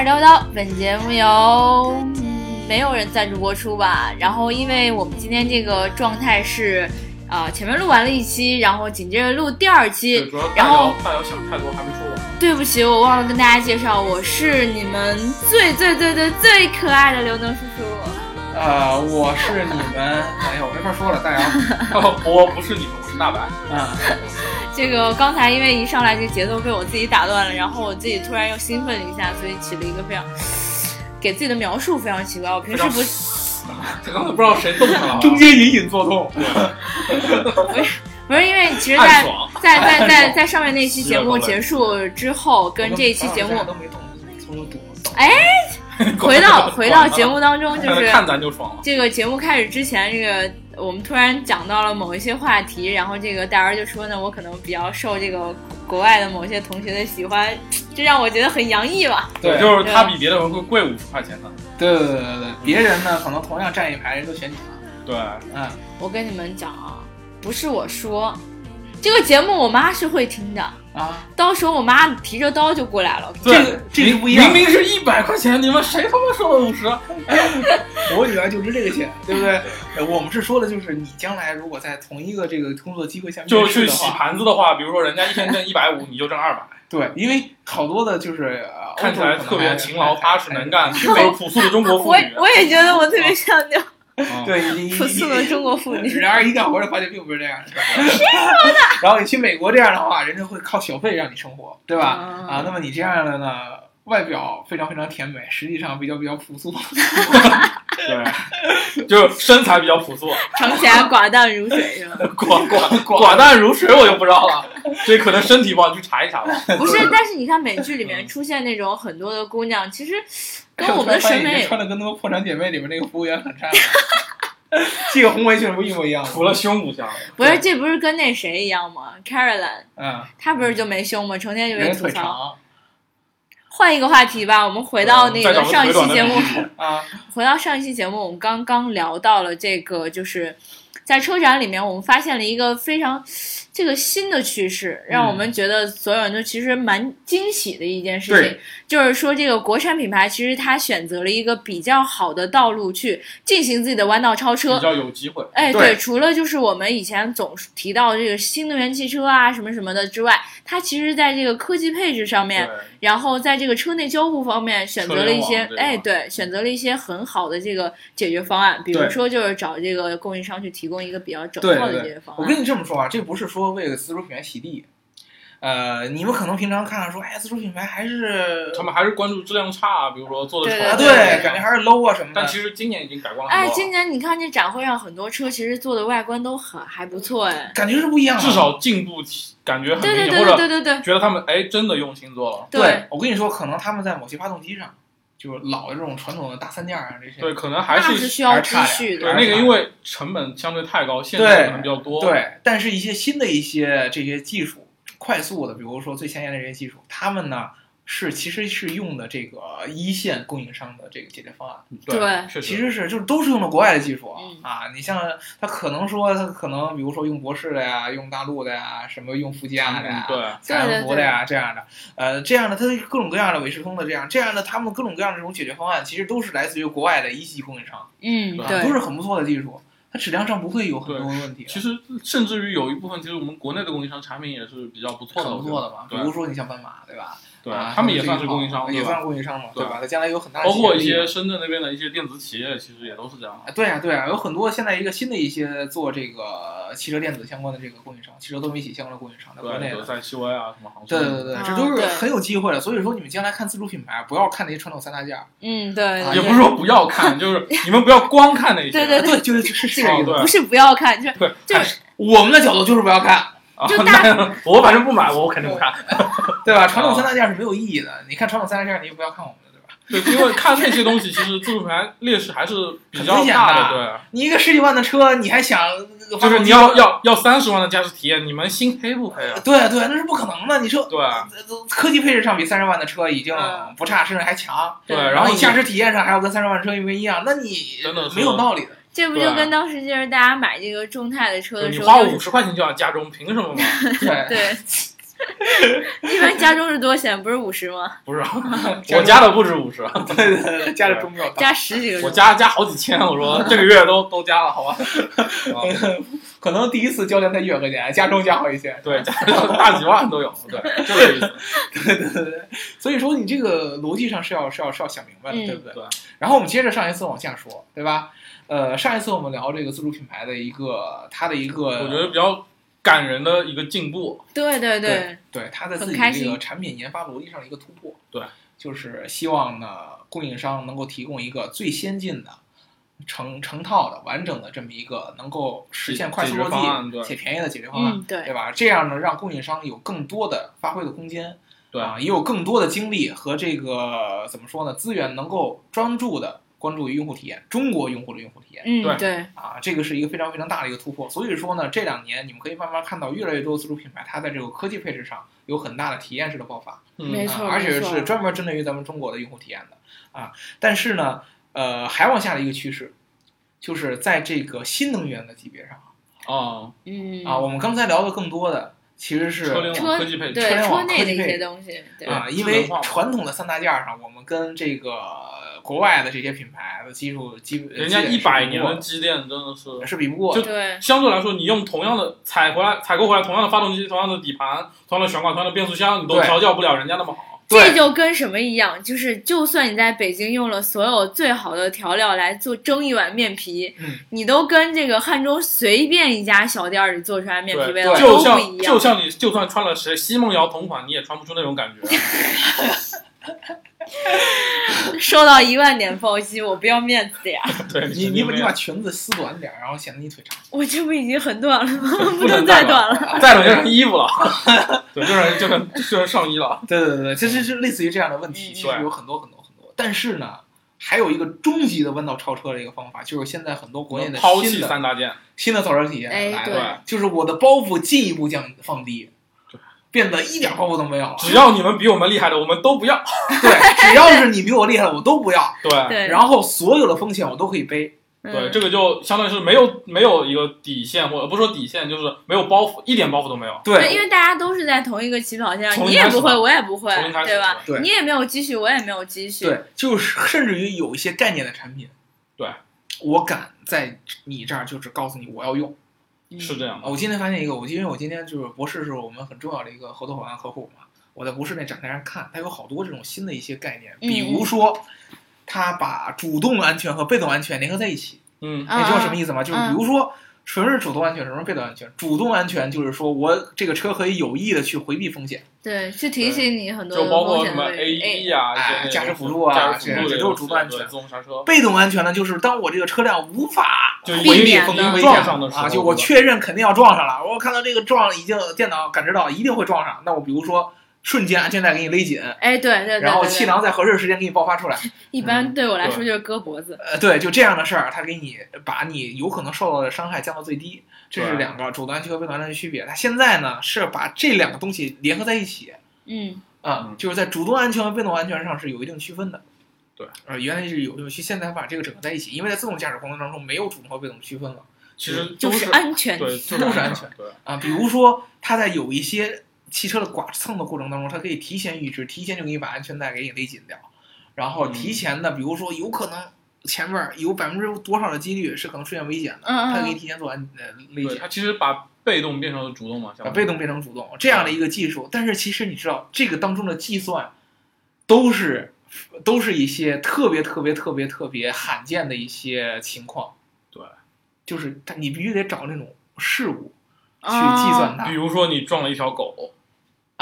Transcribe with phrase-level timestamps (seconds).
[0.00, 1.94] 儿叨叨，本节目由
[2.66, 4.10] 没有人赞助播出吧。
[4.18, 6.88] 然后，因为我们今天这个状态是，
[7.28, 12.18] 啊，前面录完了一期，然后紧接着录第二期，然后大姚想太多还没说完。
[12.38, 15.18] 对不起，我忘了跟大家介绍，我是你们
[15.50, 17.89] 最最最最最可爱的刘能叔叔。
[18.60, 21.40] 呃，我是你们，哎呀，我没法说了，大姚。
[22.26, 23.40] 我不是你们，我是大白。
[23.72, 23.88] 嗯。
[24.76, 30.22] 这个刚才因为一上来这节奏被我自己打断了，然后我自己突然又兴奋了一下，所以起了一个非常
[31.18, 32.50] 给自己的描述非常奇怪。
[32.52, 33.00] 我平时不，
[34.04, 36.30] 他刚才不知道谁动他了，中间隐隐作痛。
[36.34, 39.24] 不是不是，因为其实，在
[39.62, 43.58] 在在在在上面那期节目结束之后，跟这一期节目。
[45.16, 45.30] 哎，
[46.18, 48.80] 回到回到节目当中，就是 看咱就爽了。
[48.82, 50.50] 这个节目开始之前，这个。
[50.76, 55.54] 我们突然讲到了某一些话题，然后这个大儿就说呢，我可能比较受这个
[55.86, 57.54] 国外的某些同学的喜欢，
[57.94, 59.28] 这让我觉得很洋溢吧。
[59.42, 61.50] 对，就是他比别的人会贵五十块钱呢。
[61.76, 64.62] 对对对对对，别人呢可能同样站一排，人都选你了。
[65.04, 65.16] 对，
[65.54, 66.96] 嗯，我跟你们讲啊，
[67.42, 68.32] 不是我说，
[69.02, 70.62] 这个节目我妈是会听的。
[70.92, 71.24] 啊！
[71.36, 73.32] 到时候我妈提着刀就过来了。
[73.44, 76.84] 这个这个不一样，明明是一百块钱，你们谁他妈收了五十？
[78.18, 79.62] 我女儿就值这个钱，对不对？
[80.04, 86.62] 我们是说的，就是你将来如果在同一个这个工作机会下面，就去洗盘子的话，比如说人家一天挣一百五，你就挣二百。
[86.88, 92.32] 对，因为好多的就是看起来特别勤劳踏实能干、去美朴素的中国妇女。
[92.34, 93.80] 我我也觉得我特别像那。
[94.44, 96.08] 对，朴素的中国妇女。
[96.20, 97.70] 然而一干活就发现并不是这样的。
[97.70, 97.80] 谁
[98.16, 98.78] 说的？
[99.02, 102.06] 然后你去美国这样的话，人家会靠小费让你生活，对吧？
[102.48, 103.48] 啊，那么你这样的呢，
[104.04, 106.74] 外表非常非常甜美，实际上比较比较朴素。
[108.96, 112.16] 对，就身材比较朴素，尝起来寡淡如水，是吧？
[112.36, 114.64] 寡寡寡淡如水，我就不知道了。
[115.04, 116.52] 这可能身体不好，去查一查吧。
[116.78, 120.14] 不是，但是你看美剧里面出现那种很多的姑娘，其实。
[120.80, 123.68] 跟我们的审美穿的跟那个破产姐妹里面那个服务员很像，
[125.12, 127.08] 这个红围裙不一模一样，除了胸不像。
[127.36, 131.36] 不是，这不是跟那谁一样吗？Caroline，嗯，她不是就没胸吗？
[131.38, 132.56] 成天就被吐槽。
[133.68, 136.34] 换一个话题吧，我们回到那个上一期节目
[136.76, 137.02] 啊，
[137.34, 140.56] 回到上一期节目，我们刚刚聊到了这个，就是
[141.04, 143.24] 在车展里面，我们发现了一个非常。
[143.80, 155.42] 这个新的趋势让我们觉得所有人都其实蛮惊喜的一件事情，就是说这个国产品牌其实它选择了一个比较好的道路去进行自己的弯道超车，比较有机会。
[155.54, 162.68] 哎，对，除了就是我们以前总提到这个新能源汽车啊什么什么的之外，它其实在这个科技配置上面，
[163.00, 172.44] 然后在这个车内交互方面选择了一些，哎，对，选择了一些很好的这个解决方案，比如说就是找这个供应商去提供一个比较整套的解决方案。
[172.44, 173.69] 我跟你这么说啊，这不是说。
[173.70, 174.84] 说为了自主品牌洗地，
[175.60, 182.40] 呃，你们可能平常看到说，哎，自主品牌还是他们还是关注质量差，比如说做的丑，对，感觉还是 low 啊什么的。
[182.40, 183.52] 但其实今年已经改观了。
[183.52, 189.22] 哎，今年你看这展会上很多车，其实做的外观都很还不错，哎，感觉是不一样的，至少进步
[189.64, 192.66] 感觉很明显，或者对对对，觉得他们哎真的用心做了。
[192.70, 194.92] 对，我跟你说，可能他们在某些发动机上。
[195.40, 199.32] 就是老的这种传统的大三件啊，这些对，可能还是需要继续的。
[199.32, 202.20] 对，那个因为成本相对太高，限制可能比较多。
[202.20, 204.86] 对，但是一些新的一些这些技术，
[205.16, 207.70] 快速的，比如说最前沿的这些技术，他们呢。
[208.12, 211.76] 是，其实是用的这个一线供应商的这个解决方案。
[212.04, 214.90] 对，其实是就是都是用的国外的技术啊。
[214.92, 215.16] 你像
[215.60, 228.08] 他可能说他可能比如说用博士的呀，用大陆的呀，什么用富佳的呀，对，采安福的呀这样的，呃，这样的他各种各样的伟士通的这样这样的他们各种各样的这种解决方案，其实都是来自于国外的一级供应商。
[228.20, 229.80] 嗯，对，都是很不错的技术，
[230.12, 231.64] 它质量上不会有很多问题。
[231.68, 236.08] 其实甚至于有一部分，其实我们国内的供应商产品也是比较不错的，不错的嘛。
[236.10, 237.38] 比如说你像斑马，对吧？
[237.62, 239.98] 对，他们也算是供应商，也算是供应商嘛，对吧？
[240.00, 243.60] 它将来有很大，包括一些深圳那边的一些电子企业，其实也都是这样。
[243.74, 252.80] 对啊，对啊，有很多现在一个新的一些做这个汽车电子相关的这个供应商，汽车多媒体相关的供应商，在国内的，在西威啊什么航对对对，这都是很有机会的。
[252.80, 255.38] 所以说，你们将来看自主品牌，不要看那些传统三大件。
[255.60, 258.90] 嗯，对，也不是说不要看，就是你们不要光看那些。
[258.90, 263.46] 对对对，就是是是这个，不是不要看，就是就是我们的角度就是不要看。
[263.88, 264.22] 就大，
[264.64, 265.92] 我反正不买，我肯定不看，
[266.64, 266.86] 对吧？
[266.86, 268.10] 传统三大件是没有意义的。
[268.28, 270.24] 你看传统三大件，你也不要看我们的，对吧？
[270.24, 272.74] 对，因为看那些东西，其实自主品牌劣势还是
[273.10, 273.96] 比较大的。
[273.96, 275.80] 对，你一个十几万的车，你还想
[276.40, 279.58] 就是你要要要三十万的驾驶体验，你们心黑不黑啊？
[279.64, 280.78] 对对，那是不可能的。
[280.80, 281.18] 你说对，
[281.88, 283.56] 科技配置上比三十万的车已经
[283.96, 284.94] 不差，甚至还强。
[285.06, 288.90] 对，然后你驾驶体验上还要跟三十万车一模一样，那你真的没有道理的。
[289.12, 293.82] 这不就跟当时就是大家买这个众泰的车的时候，你花五十块钱就要加钟，凭什么吗？
[294.48, 294.76] 对，
[296.22, 297.42] 一般加钟是多少钱？
[297.42, 298.12] 不是五十吗？
[298.24, 298.40] 不是，
[299.16, 301.54] 我加的不止五十，对对对，加的钟比较大。
[301.56, 302.30] 加十几个我。
[302.30, 304.96] 加加好几千，我说这个月都 都加了，好吧？
[305.74, 305.80] 啊
[306.60, 308.94] 可能第一次交钱才一百块钱，加钟加好几千。
[309.02, 309.32] 对，加
[309.78, 311.50] 大几万都有，对，就这意思。
[312.04, 312.60] 对对对对，
[312.98, 315.94] 所以说你这个逻辑上是要是要是要想明白的，嗯对不对？
[315.94, 316.04] 对。
[316.38, 318.30] 然后我们接着上一次往下说，对吧？
[318.70, 322.64] 呃，上一次我们聊这个自主品牌的一个它的一个，我觉得比较
[323.02, 324.40] 感人的一个进步。
[324.54, 328.14] 对对对对它在自己很开心这个产品研发逻辑上的一个突破。
[328.30, 328.44] 对，
[328.78, 329.88] 就是希望呢
[330.28, 332.50] 供应商能够提供一个最先进的。
[333.26, 338.72] 成成套的完整的这么一个能够实现快速落地且便宜的解决方案，嗯，对对吧？
[338.72, 341.58] 这样呢，让供应商有更多的发挥的空间，
[341.90, 348.82] 对啊，也有更多的精力和这个怎么说呢，资源能够专注的关注于用户体验，中国用户的用户体验。
[348.86, 349.16] 嗯对。
[349.16, 351.28] 对，啊，这个是一个非常非常大的一个突破。
[351.28, 359.96] 所以说呢，这两年你们可以慢慢看到越来越多自主品牌，它在这个科技配置上有很大的体验式的爆发，嗯，没错啊，而且是专门针对于咱们中国的用户体验的。
[360.32, 360.52] 啊。
[360.78, 361.42] 但是呢，
[361.74, 363.12] 呃，还往下的一个趋势，
[363.78, 366.00] 就是在这个新能源的级别上
[366.46, 367.44] 哦，嗯。
[367.44, 372.26] 啊，我们刚才聊的更多的其实是车联网科技配置，车联网车内的一科技配些东西，对。
[372.26, 375.12] 啊，因为传统的三大件儿上，我们跟这个
[375.82, 380.62] 国外的这些品牌的技术基本人家一百年的积淀真的是，是比不过就。
[380.62, 387.46] 对相对来说，你用同样的采回来采购回来同样的发动机、同样的底盘、同样的悬挂、同样的变速箱，你都调教不了人家那么好。
[387.68, 398.92] 这就跟什么一样，就是就算你在北京用了所有最好的调料来做蒸一碗面皮，嗯你都跟这个汉中随便一家小店儿里做出来面皮味道对都不就像一样。
[398.92, 402.08] 就像你就算穿了谁奚梦瑶同款，你也穿不出那种感觉。
[405.20, 407.60] 收到一万点暴击，我不要面子的呀！
[407.92, 410.58] 对你你把你把把裙子撕短点儿，然后显得你腿长。
[410.70, 412.10] 我这不已经很 短了吗？
[412.38, 413.38] 不能再再短了。
[413.40, 414.26] 再短就成衣服了，
[415.14, 416.80] 对，就是就成就成上衣了。
[416.88, 419.92] 对对对其实是是类似于这样的问题，嗯其实有很多很多很多。
[419.96, 420.54] 但是呢，
[420.98, 429.30] 还有一个终极的弯道超车的一个方法，就是现在很多国内的抛弃新的三大件，新的造车体验哎对来了，就是我的包袱进一步降放低，
[430.10, 431.36] 变得一点包袱都没有了。
[431.38, 433.22] 只要你们比我们厉害的，我们都不要。
[433.62, 433.70] 对，
[434.10, 435.74] 只要是你比我厉害的，我都不要。
[435.82, 438.06] 对对，然后所有的风险我都可以背。
[438.42, 443.80] 嗯对，这个就相当于是没有没有一个底线，或者不说底线，就是没有包袱，一点包袱都没有。
[443.84, 447.76] 对，因，为大家都是在同一个起跑线上，你也不会，我也不会对吧？
[447.84, 449.66] 对你也没有积蓄，我也没有积蓄。
[449.66, 452.08] 对，就是甚至于有一些概念的产品，
[452.56, 452.66] 对
[453.20, 455.94] 我敢在你这儿就是告诉你我要用。
[456.50, 457.08] 嗯是这样的。
[457.08, 461.04] 我今天发现一个，我因为我今天就是博士是我们很重要的一个合作伙伴客户嘛，
[461.34, 465.00] 我在博士那展台上看，它有好多这种新的一些概念，嗯比如说，
[465.64, 468.40] 它把主动安全和被动安全联合在一起。
[468.62, 469.62] 嗯，啊你知道什么意思吗？
[469.62, 470.32] 就是嗯比如说，
[470.72, 472.08] 什么是主动安全，什么是被动安全？
[472.16, 481.64] 主动安全就是说我这个车可以有意的去回避风险，对，去提醒你很多就包括什么风险的位 AED 啊，哎一些那个驾驶辅助啊这的都是主动安全自动刹车。
[481.66, 494.98] 被动安全呢，就是当我这个车辆无法回避风危险撞上的时候啊，就我确认肯定要撞上了，我看到这个撞已经电脑感知到一定会撞上，那我比如说瞬间安全带给你勒紧，哎，对对对，然后气囊在合适的时间给你爆发出来，
[495.30, 496.98] 一般对我来说就是割脖子。
[496.98, 503.04] 呃，对，就这样的事儿，它给你把你有可能受到的伤害降到最低，这是两个主动安全和被动安全的区别。
[503.04, 505.92] 它现在呢是把这两个东西联合在一起，
[506.24, 509.60] 嗯，啊、嗯就是在主动安全和被动安全上是有一定区分的。
[510.16, 514.82] 对，呃，原来是有有区，现在把这个整合在一起，因为在自动驾驶过程当中没有主动和被动区分了
[515.16, 516.38] 其实都就是安全。
[516.38, 517.28] 对，都是安全。
[517.36, 517.76] 对，啊。
[517.76, 523.98] 比如说，它在有一些汽车的剐蹭的过程当中，它可以提前预知，提前就给你把安全带给你勒紧掉，
[524.54, 526.42] 然后嗯提前的，比如说有可能
[526.84, 531.48] 前面有百分之多少的几率是可能出现危险的，它给你提前做安呃勒，紧它。
[531.48, 537.50] 其实把被动变成了主动嘛，把被动变成主动这样的一个技术，但是其实你知道，这个当中的计算
[538.26, 538.94] 都是
[539.42, 543.54] 都是一些特别特别特别特别罕见的一些情况。
[543.90, 544.04] 对，
[544.64, 546.92] 就是它你必须得找那种事故
[547.42, 549.72] 去啊计算它比如说你撞了一条狗，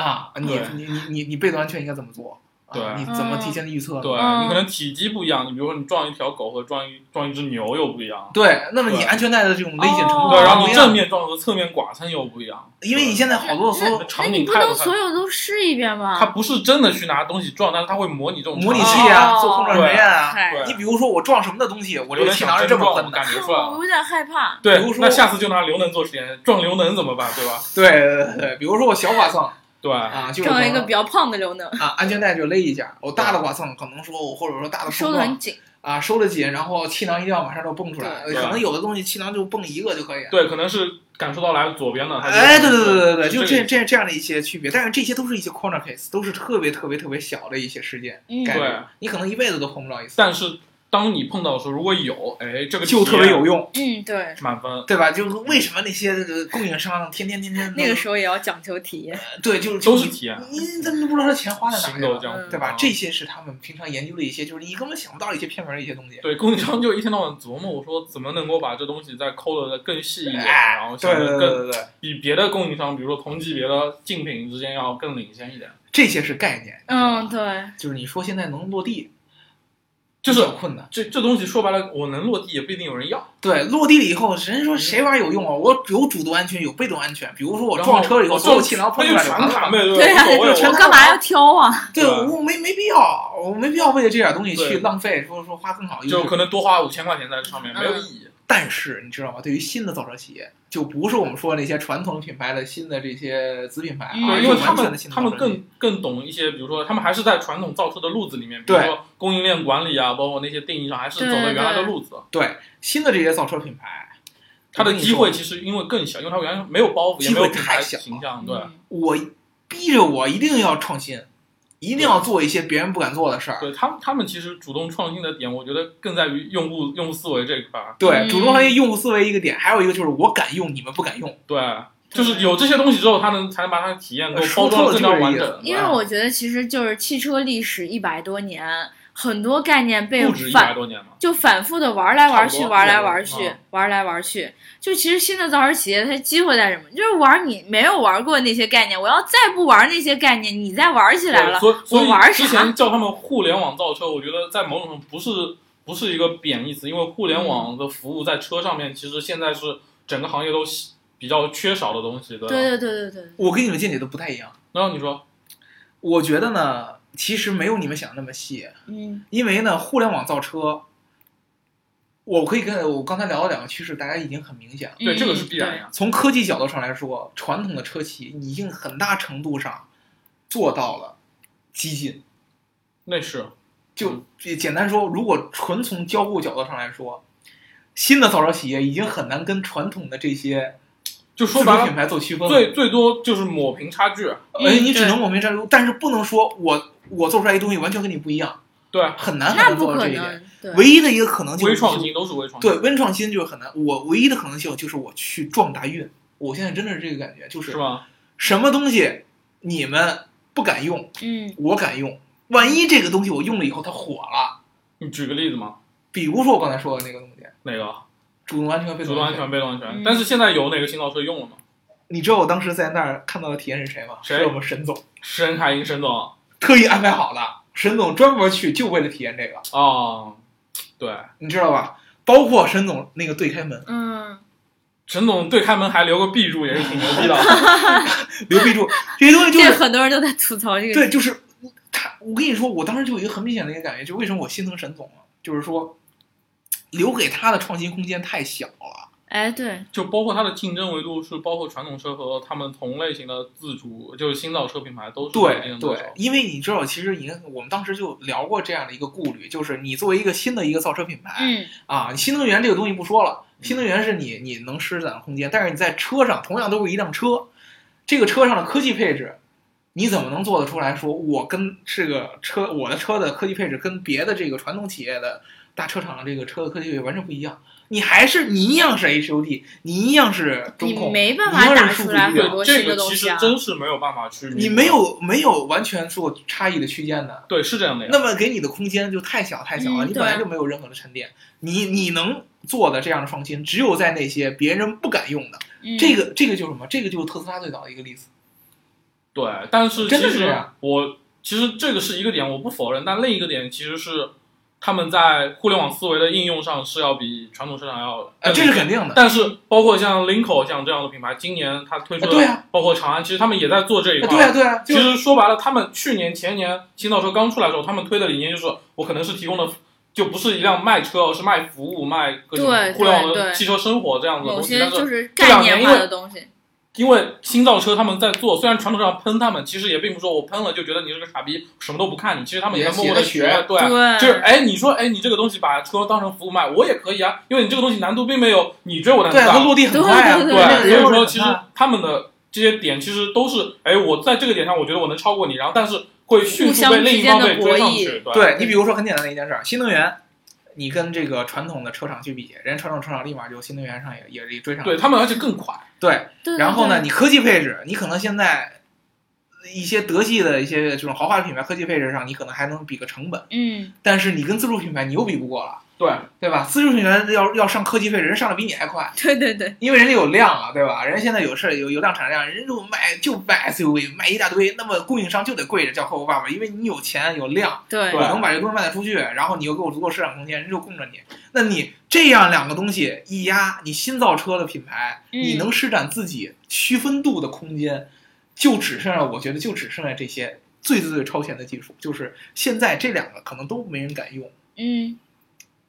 [0.02, 2.33] 啊，你你你你你被动安全应该怎么做？
[2.33, 4.00] 啊对你怎么提前的预测呢？
[4.02, 16.26] 对嗯你可能体积不一样，你比如说你撞一条狗和撞一撞一只牛又不一样，对，那么你安全带的这种危险程度哦对，然后你正面撞和侧面剐蹭又不一样，因为你现在好多所有那场那你不景太多太能所有都试一遍它吗？
[16.26, 20.35] 不是真的去拿东西撞，但是它会模拟这种模拟器啊，哦做空转实验啊。
[20.35, 23.25] 对你比如说我撞什么的东西，我这个有点气囊是这么想真撞，喷的我感。
[23.25, 23.59] 觉出来。
[23.61, 24.59] 我有点害怕。
[24.62, 27.55] 对比如，说那下次就拿刘能做实验，撞刘能怎么办，对吧？
[27.75, 29.49] 对对对对，比如说我小剐蹭
[29.80, 32.97] 对，啊，就是一个比较胖的刘能，啊，安全带就勒一下。
[33.00, 35.54] 我大的剐蹭可能说我或者说大的收的很紧。
[35.80, 38.25] 啊，收的紧，然后气囊一定要马上就蹦出来。
[38.25, 40.25] 可能有的东西气囊就蹦一个就可以。
[40.28, 50.58] 对，可能是感受到来左边的，哎，对对对对对，就这这个这这样的一些区别，但是这些都是一些 corner case，都是特别特别特别小的一些事件嗯对，你可能一辈子都碰不到一次，但是
[50.90, 54.85] 当你碰到的时候，如果有，哎，这个就特别有用，嗯，对，满分。
[54.87, 55.11] 对吧？
[55.11, 59.18] 就是为什么那些呃供应商天天天天那个时候也要讲究体验。
[59.42, 62.00] 对，就是都是体验你你怎么不知道他钱花在哪里
[62.50, 62.76] 对吧啊？
[62.78, 66.18] 这些是他们平常研究的一些，就是你根本想不到一些偏门的一些东西。
[66.23, 75.71] 对供应商就一天到晚琢磨，我说怎么能够把这东西再抠的更细一点，哎然后对对对想的更对对，比别的供应商，比如说同级别的竞品之间要更领先一点。
[75.90, 76.80] 这些是概念。
[76.87, 79.11] 嗯，对，就是你说现在能落地，
[80.23, 80.87] 就是很困难。
[80.91, 83.27] 这这东西说白了，我能落地也不一定有人要。
[83.41, 85.55] 对，落地了以后，人家说谁玩有用啊？
[85.55, 87.33] 我有主动安全，有被动安全。
[87.37, 89.47] 比如说我撞车了以后，我所有气囊那就喷出来就完了。
[89.49, 90.69] 全卡呗，对对啊无所谓。
[90.69, 91.89] 我干嘛要挑啊？
[91.95, 98.27] 对，我没没必要，我没必要为了这点东西去浪费，说说花更好的就可能多花五千块钱在这上面没有意义。
[98.49, 99.40] 但是你知道吗？
[99.43, 112.17] 对于新的造车企业，就不是我们说那些传统品牌的新的这些子品牌，嗯而对，是完全因为他们他们更更懂一些，比如说他们还是在传统造车的路子里面，比如说供应链管理啊，包括那些定义上，还是走的原来的路子。
[112.31, 114.09] 对新的这些造车品牌，
[114.73, 118.57] 它的机会其实因为更小，因为它原来没有包袱，也没有品牌太小形象，对。
[118.57, 119.17] 嗯我
[119.69, 121.21] 逼着我一定要创新，
[121.80, 123.58] 一定要做一些别人不敢做的事儿。
[123.61, 127.94] 对他们，他们其实主动创新的点，我觉得更在于用户用户思维这一块儿。
[127.99, 131.37] 对，嗯主动创新用户思维一个点，还有一个就是我敢用，你们不敢用。
[131.47, 131.61] 对，
[132.11, 135.61] 就是有这些东西之后，他能才能把他的体验给我包装的更加完整。
[135.62, 138.66] 因为我觉得其实就是汽车历史一百多年，
[139.21, 144.55] 很多概念被不止一百反多年嘛，就反复的玩来玩去，玩来对玩去嗯，玩来玩去。
[144.79, 146.85] 就其实新的造车企业它机会在什么？
[146.95, 152.73] 就是玩你没有玩过那些概念，我要再不玩那些概念，你再玩起来了，所以所以我玩之前？
[152.73, 155.31] 叫他们互联网造车，我觉得在某种程度不是
[155.85, 160.59] 不是一个贬义词，因为互联网的服务在车上面，其实现在是整个行业都
[161.19, 162.47] 比较缺少的东西，对吧？
[162.47, 164.49] 对对对对对，我跟你们见解都不太一样。
[164.71, 165.27] 然后你说，
[166.01, 170.83] 我觉得呢，其实没有你们想的那么细，嗯因为呢，互联网造车，
[172.25, 174.97] 我可以跟我刚才聊的两个趋势，大家已经很明显了。
[174.99, 175.88] 对，这个是嗯必然呀。
[175.93, 179.88] 从科技角度上来说，传统的车企已经很大程度上
[180.49, 181.17] 做到了
[181.73, 182.23] 激进。
[183.05, 183.47] 那是
[183.95, 184.27] 就
[184.59, 187.25] 简单说，如果纯从交互角度上来说，
[187.95, 190.79] 新的造车企业已经很难跟传统的这些
[191.38, 192.49] 就说白了品，牌做区分。
[192.49, 194.28] 最最多就是抹平差距。
[194.28, 200.45] 哎，你只能抹平差距，但是不能说我我做出来一东西完全跟你不一样，对，很难很难做到这一点。
[200.75, 202.68] 唯一的一个可能性就是微创新都是微创新。
[202.68, 203.71] 对，微创新就是很难。
[203.76, 206.11] 我唯一的可能性就是我去撞大运。
[206.38, 208.09] 我现在真的是这个感觉，就是是吧？
[208.37, 209.23] 什么东西
[209.61, 212.18] 你们不敢用，嗯我敢用。
[212.49, 214.62] 万一这个东西我用了以后它火了，
[214.99, 215.76] 你举个例子吗？
[216.11, 217.95] 比如说我刚才说的那个东西，哪个？
[218.49, 219.07] 主动安全、被动安全。
[219.07, 220.02] 主动安全、被动安全嗯。
[220.05, 221.52] 但是现在有哪个新造车用了吗？
[222.09, 224.14] 你知道我当时在那儿看到的体验是谁吗？
[224.23, 227.40] 谁是我们沈总，施恩凯英沈总特意安排好的。
[227.75, 230.33] 沈总专门去就为了体验这个，啊，
[230.99, 231.99] 对，你知道吧？
[232.25, 234.38] 包括沈总那个对开门，嗯，
[235.07, 237.37] 沈总对开门还留个 B 柱，也是挺牛逼的。
[238.49, 238.88] 留 B 柱，
[239.19, 240.95] 这些东西就是很多人都在吐槽这个。
[240.95, 241.40] 对，就是
[241.93, 242.11] 他。
[242.21, 245.97] 我跟你说，我当时就有一个很明显的一个感觉，就为什么我心疼沈总了，就是说
[246.90, 249.09] 留给他的创新空间太小了。
[249.28, 261.66] 哎，对，就包括它的竞争维度是包括传统车和他们同类型的自主，就是新造车品牌都是对对因为你知道，其实你看，我们当时就聊过这样的一个顾虑，就是你作为一个新的一个造车品牌，嗯。
[261.85, 267.49] 啊，新能源这个东西不说了，新能源是你你能施展的空间，但是你在车上同样都是一辆车，
[268.07, 269.37] 这个车上的科技配置，
[269.92, 275.42] 你怎么能做得出来说，我跟这个车我的车的科技配置跟别的这个传统企业的
[275.78, 277.62] 大车厂的这个车的科技配置完全不一样？
[277.90, 283.37] 你还是你一样是 HUD，你一样是中你控，没办一样法打是数据源出来很多这新的个其实东西啊。
[283.37, 288.11] 真是没有办法去你没有没有完全做差异的区间的，对是这样的呀。
[288.12, 291.30] 那么给你的空间就太小太小了，嗯你本来就没有任何的沉淀，
[291.61, 295.58] 你你能做的这样的创新，只有在那些别人不敢用的。
[295.82, 296.87] 嗯这个这个就是什么？
[296.88, 298.26] 这个就是特斯拉最早的一个例子。
[299.32, 304.28] 对，但是真的其实是这样我其实这个是一个点，我不否认，但另一个点其实是
[304.80, 309.12] 他们在互联网思维的应用上是要比传统市场要啊，这是肯定的。
[309.14, 314.28] 但是包括像 Linko 像这样的品牌，今年它推出的，啊对啊包括长安，其实他们也在做这一块。
[314.28, 319.68] 啊对啊，对啊，其实说白了，他们去年前年新造车刚出来的时候，他们推的理念就是我可能是提供的。
[320.14, 324.76] 就不是一辆卖车，而是卖服务、卖各种对互联网的汽车生活这样子的东西。
[324.76, 326.49] 但是就是这两概念化年因为的东西。
[326.99, 333.78] 因为新造车他们在做，虽然传统上喷他们，其实也并不是说我喷了就觉得你是个傻逼，什么都不看你，其实他们也在默默的学对。
[333.78, 339.64] 对，就是哎，你说哎，你这个东西把车当成服务卖，我也可以啊，因为你这个东西难度并没有你觉得我难度对，它。
[339.69, 348.23] 落地很快啊，对所以说其实他们的这些点其实都是，哎，我在这个点上我觉得我能超过你，然后但是会迅速被另一方被追上去。
[348.25, 350.11] 对对你比如说很简单的一件事儿，新能源，
[350.78, 354.85] 你跟这个传统的车厂去比，人家传统车厂立马就新能源上也也也追上。
[354.85, 355.75] 对他们而且更快。
[355.99, 358.80] 对，然后呢，你科技配置，你可能现在
[359.75, 366.64] 一些德系的一些这种豪华品牌科技配置上，你可能还能比个成本，嗯，但是你跟自主品牌你又比不过了，对，对吧？
[366.64, 369.11] 自主品牌要要上科技费，人上的比你还快。
[369.17, 371.05] 对对对，因为人家有量啊，对吧？
[371.05, 381.21] 人家现在有事儿有有量产量，人家就卖就卖 SUV，卖一大堆，那么供应商就得跪着叫客户爸爸，因为你有钱有量，对我能把这东西卖得出去，然后你又给我足够市场空间，人就供着你。
[381.52, 388.09] 那你这样两个东西一压，你新造车的品牌，嗯你能施展自己区分度的空间，
[388.55, 395.19] 就只剩下我觉得就只剩下这些最最最超前的技术，就是现在这两个可能都没人敢用，嗯，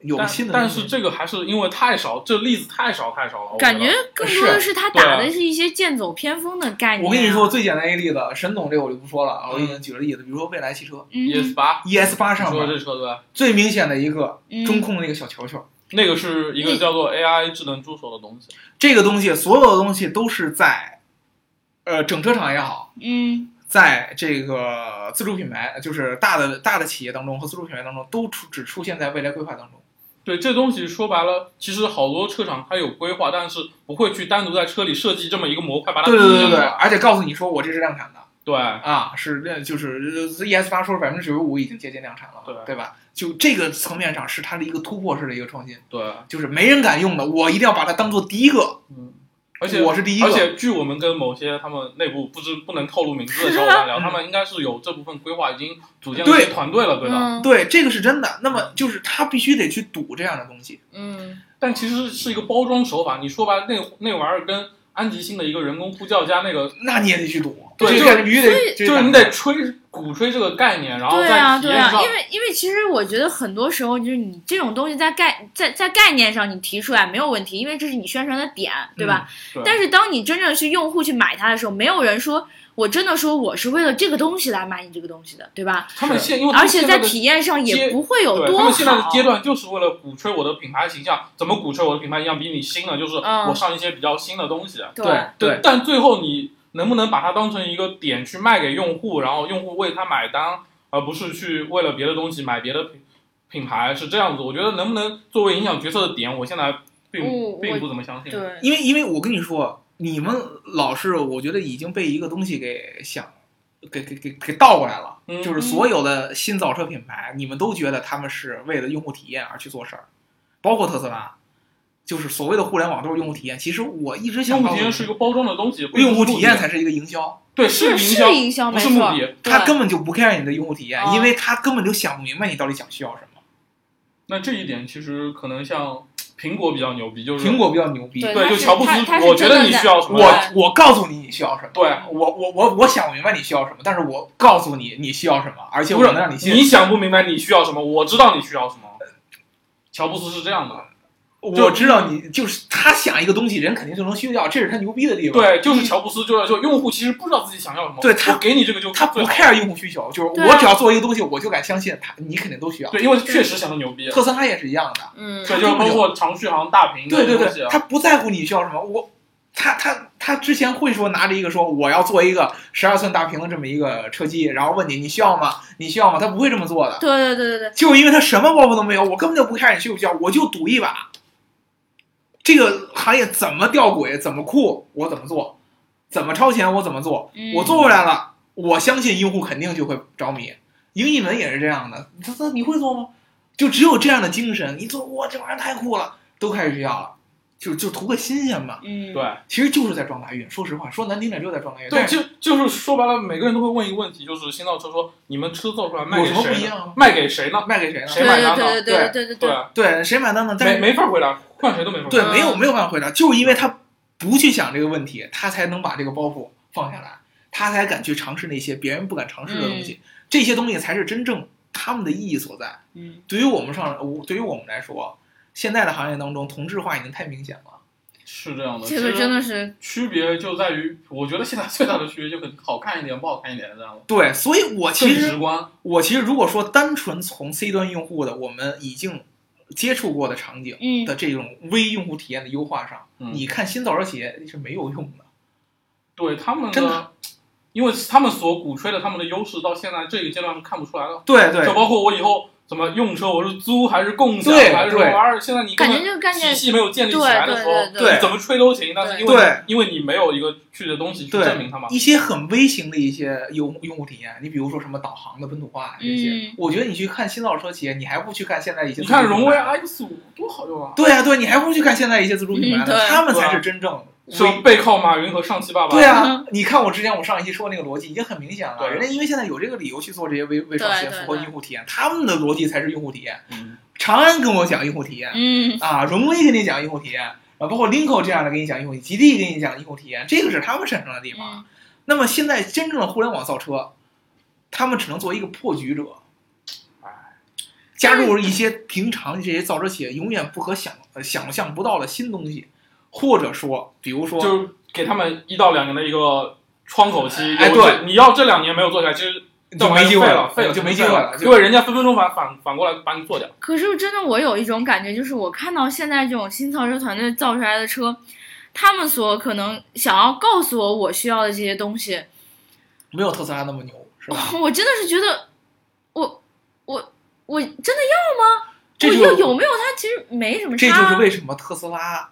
[0.02, 3.58] 有但新的东西但是这个还是因为太少，这例子太少太少了。
[3.58, 7.04] 感觉更多的是他打的是一些剑走偏锋的概念。
[7.06, 13.24] 我跟你说，，最简单一个例子，沈总这个我就不说了啊，我已经举了例子，比如说未来汽车嗯 ES 八，ES 八上面这车对吧？
[13.34, 18.48] 最明显的一个嗯中控的那个小球球，那个是一个叫做 AI 智能助手的东西。
[18.78, 21.02] 这个东西所有的东西都是在，
[21.84, 29.80] 呃，整车厂也好，嗯在这个自主品牌，就是大的大的企业当中和自主品牌当中，都出只出现在未来规划当中。
[30.30, 33.58] 对，这东西说白了，其实好多车厂它有规划，但是
[33.88, 36.60] 不会去单独在车里设计这么一个模块，把它对对对对。
[36.60, 40.00] 而且告诉你说我这是量产的对啊，是那就是
[40.46, 42.96] ES 八说是百分之九十五已经接近量产了，对对吧？
[43.12, 49.14] 就这个层面上是它的一个突破式的一个创新，对，就是没人敢用的，我一定要把它当做第一个，嗯，
[49.60, 57.18] 而且我是第一个，而且据我们跟某些他们内部不知不能透露名字的小伙伴聊， 他们应该是有这部分规划，已经组建了团队了，对吧？
[57.20, 58.40] 嗯对，这个是真的。
[58.42, 60.80] 那么就是他必须得去赌这样的东西。
[60.94, 63.20] 嗯，但其实是一个包装手法。
[63.22, 64.66] 你说白了，那那玩意儿跟
[65.00, 69.56] 安吉星的一个人工呼叫加那个，那你也得去赌，对就这个必须得，就是你得吹
[69.90, 79.30] 鼓吹这个概念，然后对啊对啊，因为因为其实我觉得很多时候就是你这种东西在概在在概念上你提出来没有问题，因为这是你宣传的点，对吧？
[79.54, 79.64] 对。
[79.64, 82.46] 但是当你真正去用户去买它的时候，没有人说
[82.80, 85.86] 我真的说我是为了这个东西来买你这个东西的，对吧？
[85.98, 88.58] 他们现因为而且在体验上也不会有多好。
[88.60, 92.98] 他们现在的阶段就是为了鼓吹我的品牌形象，怎么鼓吹我的品牌形象比你新呢？
[92.98, 94.78] 就是嗯我上一些比较新的东西。
[94.96, 103.02] 对对对但最后你能不能把它当成一个点去卖给用户，然后用户为他买单，而不是去为了别的东西买别的品
[103.50, 104.42] 品牌，是这样子。
[104.42, 106.74] 我觉得能不能作为影响决策的点，我现在
[107.12, 108.32] 并、我我并不怎么相信。
[108.32, 110.36] 对，因为因为我跟你说，你们
[110.66, 113.32] 老是我觉得已经被一个东西给想。
[113.90, 120.04] 给给给给倒过来了，嗯就是所有的新造车品牌，你们都觉得他们是为了用户体验而去做事儿，
[120.62, 121.38] 包括特斯拉，
[122.04, 123.58] 就是所谓的互联网都是用户体验。
[123.58, 129.38] 其实我一直想用户体验是一个包装的东西，用户体验才是一个营销，对是营销，营销，不是目的。
[129.42, 133.42] 他根本就不 care 你的用户体验，哦因为他根本就想不明白你到底想需要什么。
[134.26, 136.06] 那这一点其实可能像
[136.40, 138.92] 苹果比较牛逼，就是苹果比较牛逼，对，就乔布斯
[139.28, 146.54] 我觉得你需要什么，我我告诉你你需要什么，对，我我我我想明白你需要什么，但是我告诉你你需要什么，而且我能让你信。
[146.54, 148.84] 你想不明白你需要什么，我知道你需要什么。
[149.92, 150.76] 乔布斯是这样的，
[151.42, 155.42] 我知道你就是他想一个东西，人肯定就能需要，这是他牛逼的地方。
[155.42, 162.90] 对，就是乔布斯，就是说用户其实不知道自己想要什么，对他给你这个就他不 care 用户需求，就是我只要做一个东西，我就敢相信他，你肯定都需要。
[162.90, 169.10] 对，因为确实想的牛逼，特斯拉也是一样的，嗯，对，就是包括长续航大屏对对对他不在乎你需要什么，我。
[169.52, 175.56] 他他他之前会说拿着一个说我要做一个十二寸大屏的这么一个车机，然后问你你需要吗？
[175.80, 176.18] 你需要吗？
[176.18, 176.98] 他不会这么做的。
[177.02, 181.09] 对对对对对，就是因为他什么包袱都没有，我根本就不 care 你需不需要，我就赌一把。
[182.44, 185.60] 这个行业怎么吊诡，怎么酷，我怎么做，
[186.10, 190.54] 怎么超前，我怎么做，嗯我做出来了，我相信用户肯定就会着迷。
[190.94, 193.10] 英译文也是这样的，他说你会做吗？
[193.56, 197.12] 就只有这样的精神，你做哇，这玩意儿太酷了，都开始需要了，
[197.60, 198.80] 就就图个新鲜嘛。
[198.84, 201.90] 嗯，对其实就是在撞大运，说实话，说难听点就是在撞大运。
[201.90, 206.62] 对，就就是说白了，每个人都会问一个问题，就是新造车说你们车造出来卖有什么不给谁呢？
[206.62, 206.94] 一样啊？
[206.96, 207.66] 卖给谁呢？
[207.68, 208.08] 卖给谁呢？
[208.08, 210.56] 谁买单呢对对对对对对，对，谁买单呢？
[210.58, 213.80] 但没是没法回答，换谁都没法回对，没有没有办法回答，就是因为他
[214.18, 217.20] 不去想这个问题，他才能把这个包袱放下来，
[217.52, 220.00] 他才敢去尝试那些别人不敢尝试的东西。
[220.30, 222.80] 这些东西才是真正他们的意义所在。
[222.94, 225.18] 嗯，对于我们上，我对于我们来说，
[225.60, 227.82] 现在的行业当中，同质化已经太明显了。
[228.24, 228.88] 是这样的。
[228.88, 235.68] 这个其实真的是区别就在于，我觉得现在最大的区别就很好看一点，不好看一点这样的，对，所以我其实观。
[235.82, 239.22] 我其实如果说单纯从 C 端用户的我们已经
[239.76, 245.26] 接触过的场景嗯的这种微用户体验的优化上，嗯你看新造车企业是没有用的。
[246.16, 247.12] 对他们真的
[247.74, 251.22] 因为他们所鼓吹的他们的优势，到现在这个阶段是看不出来的。
[251.26, 255.42] 对对就包括我以后怎么用车，我是租还是共享对还是什么玩意儿？
[255.42, 258.94] 现在你根感本觉这个概念体系没有建立起来的时候，对对对对你怎么吹都行。
[258.96, 270.94] 但是因为因为你没有一个具体的东西去证明它嘛，一些很微型的一些用用户体验，你比如说什么导航的本土化这些，嗯我觉得你去看新造车企业，你还不如去看现在一些你看荣威啊，X 五多好用啊！
[270.96, 274.00] 对啊对，你还不如去看现在一些自主品牌呢，嗯他们才是真正
[274.30, 275.92] 是微背靠马云和上汽爸爸。
[275.92, 278.90] 对啊，你看我之前我上一期说那个逻辑已经很明显了，对。
[278.90, 283.40] 人家因为现在有这个理由去做这些微微创新，符合用户体验，他们的逻辑才是用户体验。
[283.50, 285.78] 嗯，长安跟我讲用户体验，嗯。
[285.80, 291.58] 啊，荣威跟你讲用户体验，啊，包括 Linko 这样的跟你讲用户体验，吉利跟你讲用户体验，这个是他们擅长的地方。
[291.58, 291.66] 嗯。
[292.06, 293.92] 那么现在真正的互联网造车，
[294.72, 296.04] 他们只能做一个破局者，
[297.02, 297.10] 哎
[297.96, 302.68] 加入一些平常这些造车企业永远不可想呃想象不到的新东西，
[303.12, 307.56] 或者说，比如说，就是给他们一到两年的一个窗口期。
[307.58, 309.44] 哎对你要这两年没有做下来，其实
[309.78, 311.36] 就没机会了，废了就没机会了。
[311.42, 313.48] 因为人家分分钟反反反过来把你做掉。
[313.60, 318.16] 可是真的，我有一种感觉，就是我看到现在这种新造车团队造出来的车，
[318.74, 322.24] 他们所可能想要告诉我我需要的这些东西，
[323.12, 324.38] 没有特斯拉那么牛，是吧？
[324.60, 325.48] 我真的是觉得，
[326.14, 326.42] 我
[326.86, 327.12] 我
[327.46, 328.64] 我真的要吗？
[328.66, 330.88] 我这就有有没有它其实没什么差。
[330.88, 332.30] 这就是为什么特斯拉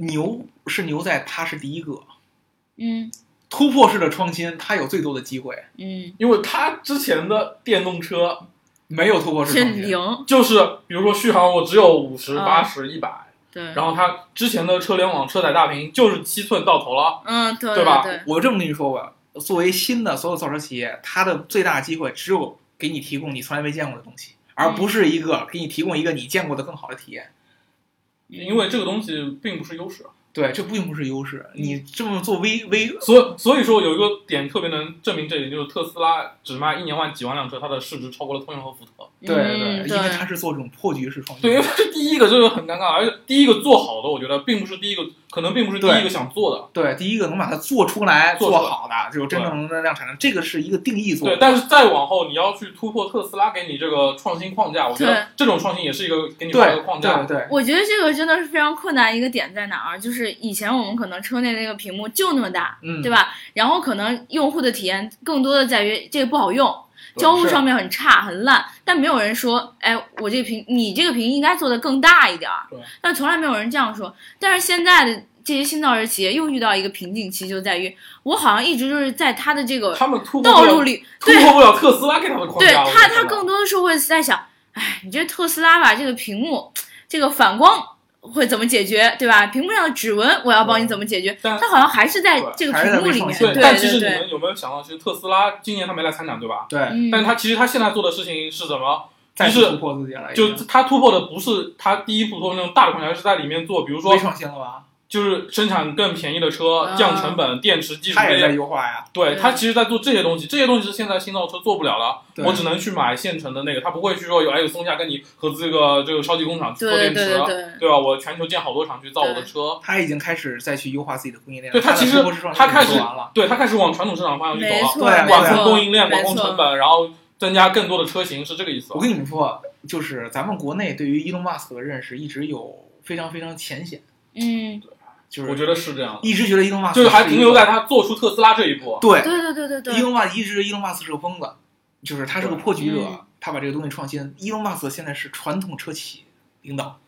[0.00, 2.00] 牛是牛在它是第一个
[2.76, 3.10] 嗯
[3.48, 8.38] 突破式的创新，它有最多的机会，嗯因为他之前的电动车
[8.86, 9.82] 没有突破式创新。
[9.82, 13.10] 零就是，比如说续航我只有五十、啊八十、一百，
[13.52, 17.22] 对，然后它之前的车联网车载大屏就是七寸到头了。
[17.24, 27.30] 嗯对对吧对我这么跟你说吧，作为新的所有造车企业，它的最大机会只有给你提供你从来没见过的东西，而不是一个给你提供一个你见过的更好的体验。
[28.30, 31.44] 因为这个东西并不是优势，对，这并不是优势。
[31.54, 39.08] 你这么做微微，所所以说有一个点特别能证明这一点，就是特斯拉只卖一年万几万辆车，它的市值超过了通用和福特。
[39.22, 41.42] 对对因为它是做这种破局式创新。
[41.42, 46.68] 对，因为它是第一个，这个很尴尬，而且第一个做好的，我觉得并不是第一个，可能并不是第一个想做的。
[46.72, 57.22] 对，第一个能把它做出来、做出来做好的，就真正能量产的，这个是一个定义做对，但是再往后，你要去突破特斯拉给你这个创新框架，我觉得这种创新也是一个给你画一个框架。
[57.24, 59.98] 对对，我觉得这个真的是非常困难一个点在哪儿？
[60.00, 63.32] 就是以前我们可能车内那个屏幕就那么大，嗯，对吧？
[63.54, 66.74] 然后可能用户的体验更多的在于这个不好用，
[67.16, 72.78] 交互上面很差很烂，但没有人说，哎，我这个屏，你这个屏应该做的更大一点儿对。
[73.00, 74.14] 但从来没有人这样说。
[74.38, 79.96] 但是现在的这些新造车企业又遇到一个瓶颈期，就在于我好像一直就是在它的这个
[80.44, 82.84] 道路里，突破不了特斯拉给他的框对架。
[82.84, 84.38] 对他，他更多的时候会在想，
[84.72, 86.70] 哎，你这特斯拉吧，这个屏幕，
[87.08, 87.82] 这个反光
[88.20, 89.46] 会怎么解决，对吧？
[89.46, 91.36] 屏幕上的指纹我要帮你怎么解决？
[91.42, 96.66] 但它好像还是在这个屏幕里面，对但其实你们有没有想到，其实特斯拉今年他没来参展，对吧？
[96.68, 99.04] 对，嗯，但他其实他现在做的事情是什么？
[99.36, 104.82] 就是突破自己了，就经他突破的不是他第一步突破那种大的框架，而是在里面做，比如说微创新了吧？
[105.10, 108.54] 就是生产更便宜的车，啊降成本、电池技术它也在些。
[108.54, 109.04] 优化呀。
[109.12, 117.88] 对对他其实在做这些东西，这些东西是现在新造车做不了了，对我只能去买现成的那个，他不会去说有哎有松下跟你合资这个这个超级工厂去做对电池，对对对。
[117.90, 117.98] 吧？
[117.98, 121.80] 我全球建好多厂去造我的车，它已经开始再去优化自己的供应链了。
[121.80, 122.22] 对它其实
[122.54, 123.32] 它开始完了。
[123.34, 129.00] 对他开始往传统市场方向去走了，对啊管控供应链、管没错控成本，然后增加更多的车型，是这个意思吧我？
[129.00, 134.00] 跟你们说，就是咱们国内对于伊隆马斯克的认识一直有非常非常浅显，
[134.34, 134.80] 嗯，
[135.30, 138.98] 就是我觉得是这样的，一直觉得伊隆马斯克就是还停留在他他做出特斯拉这一步。
[139.00, 139.22] 对。
[139.22, 139.94] 对对对对对。
[139.94, 141.48] 伊，隆马斯一直伊隆马斯是个疯子，
[142.02, 144.34] 就是他是个破局者嗯，他把这个东西创新。
[144.38, 146.24] 伊隆马斯现在是传统车企
[146.62, 146.98] 领导，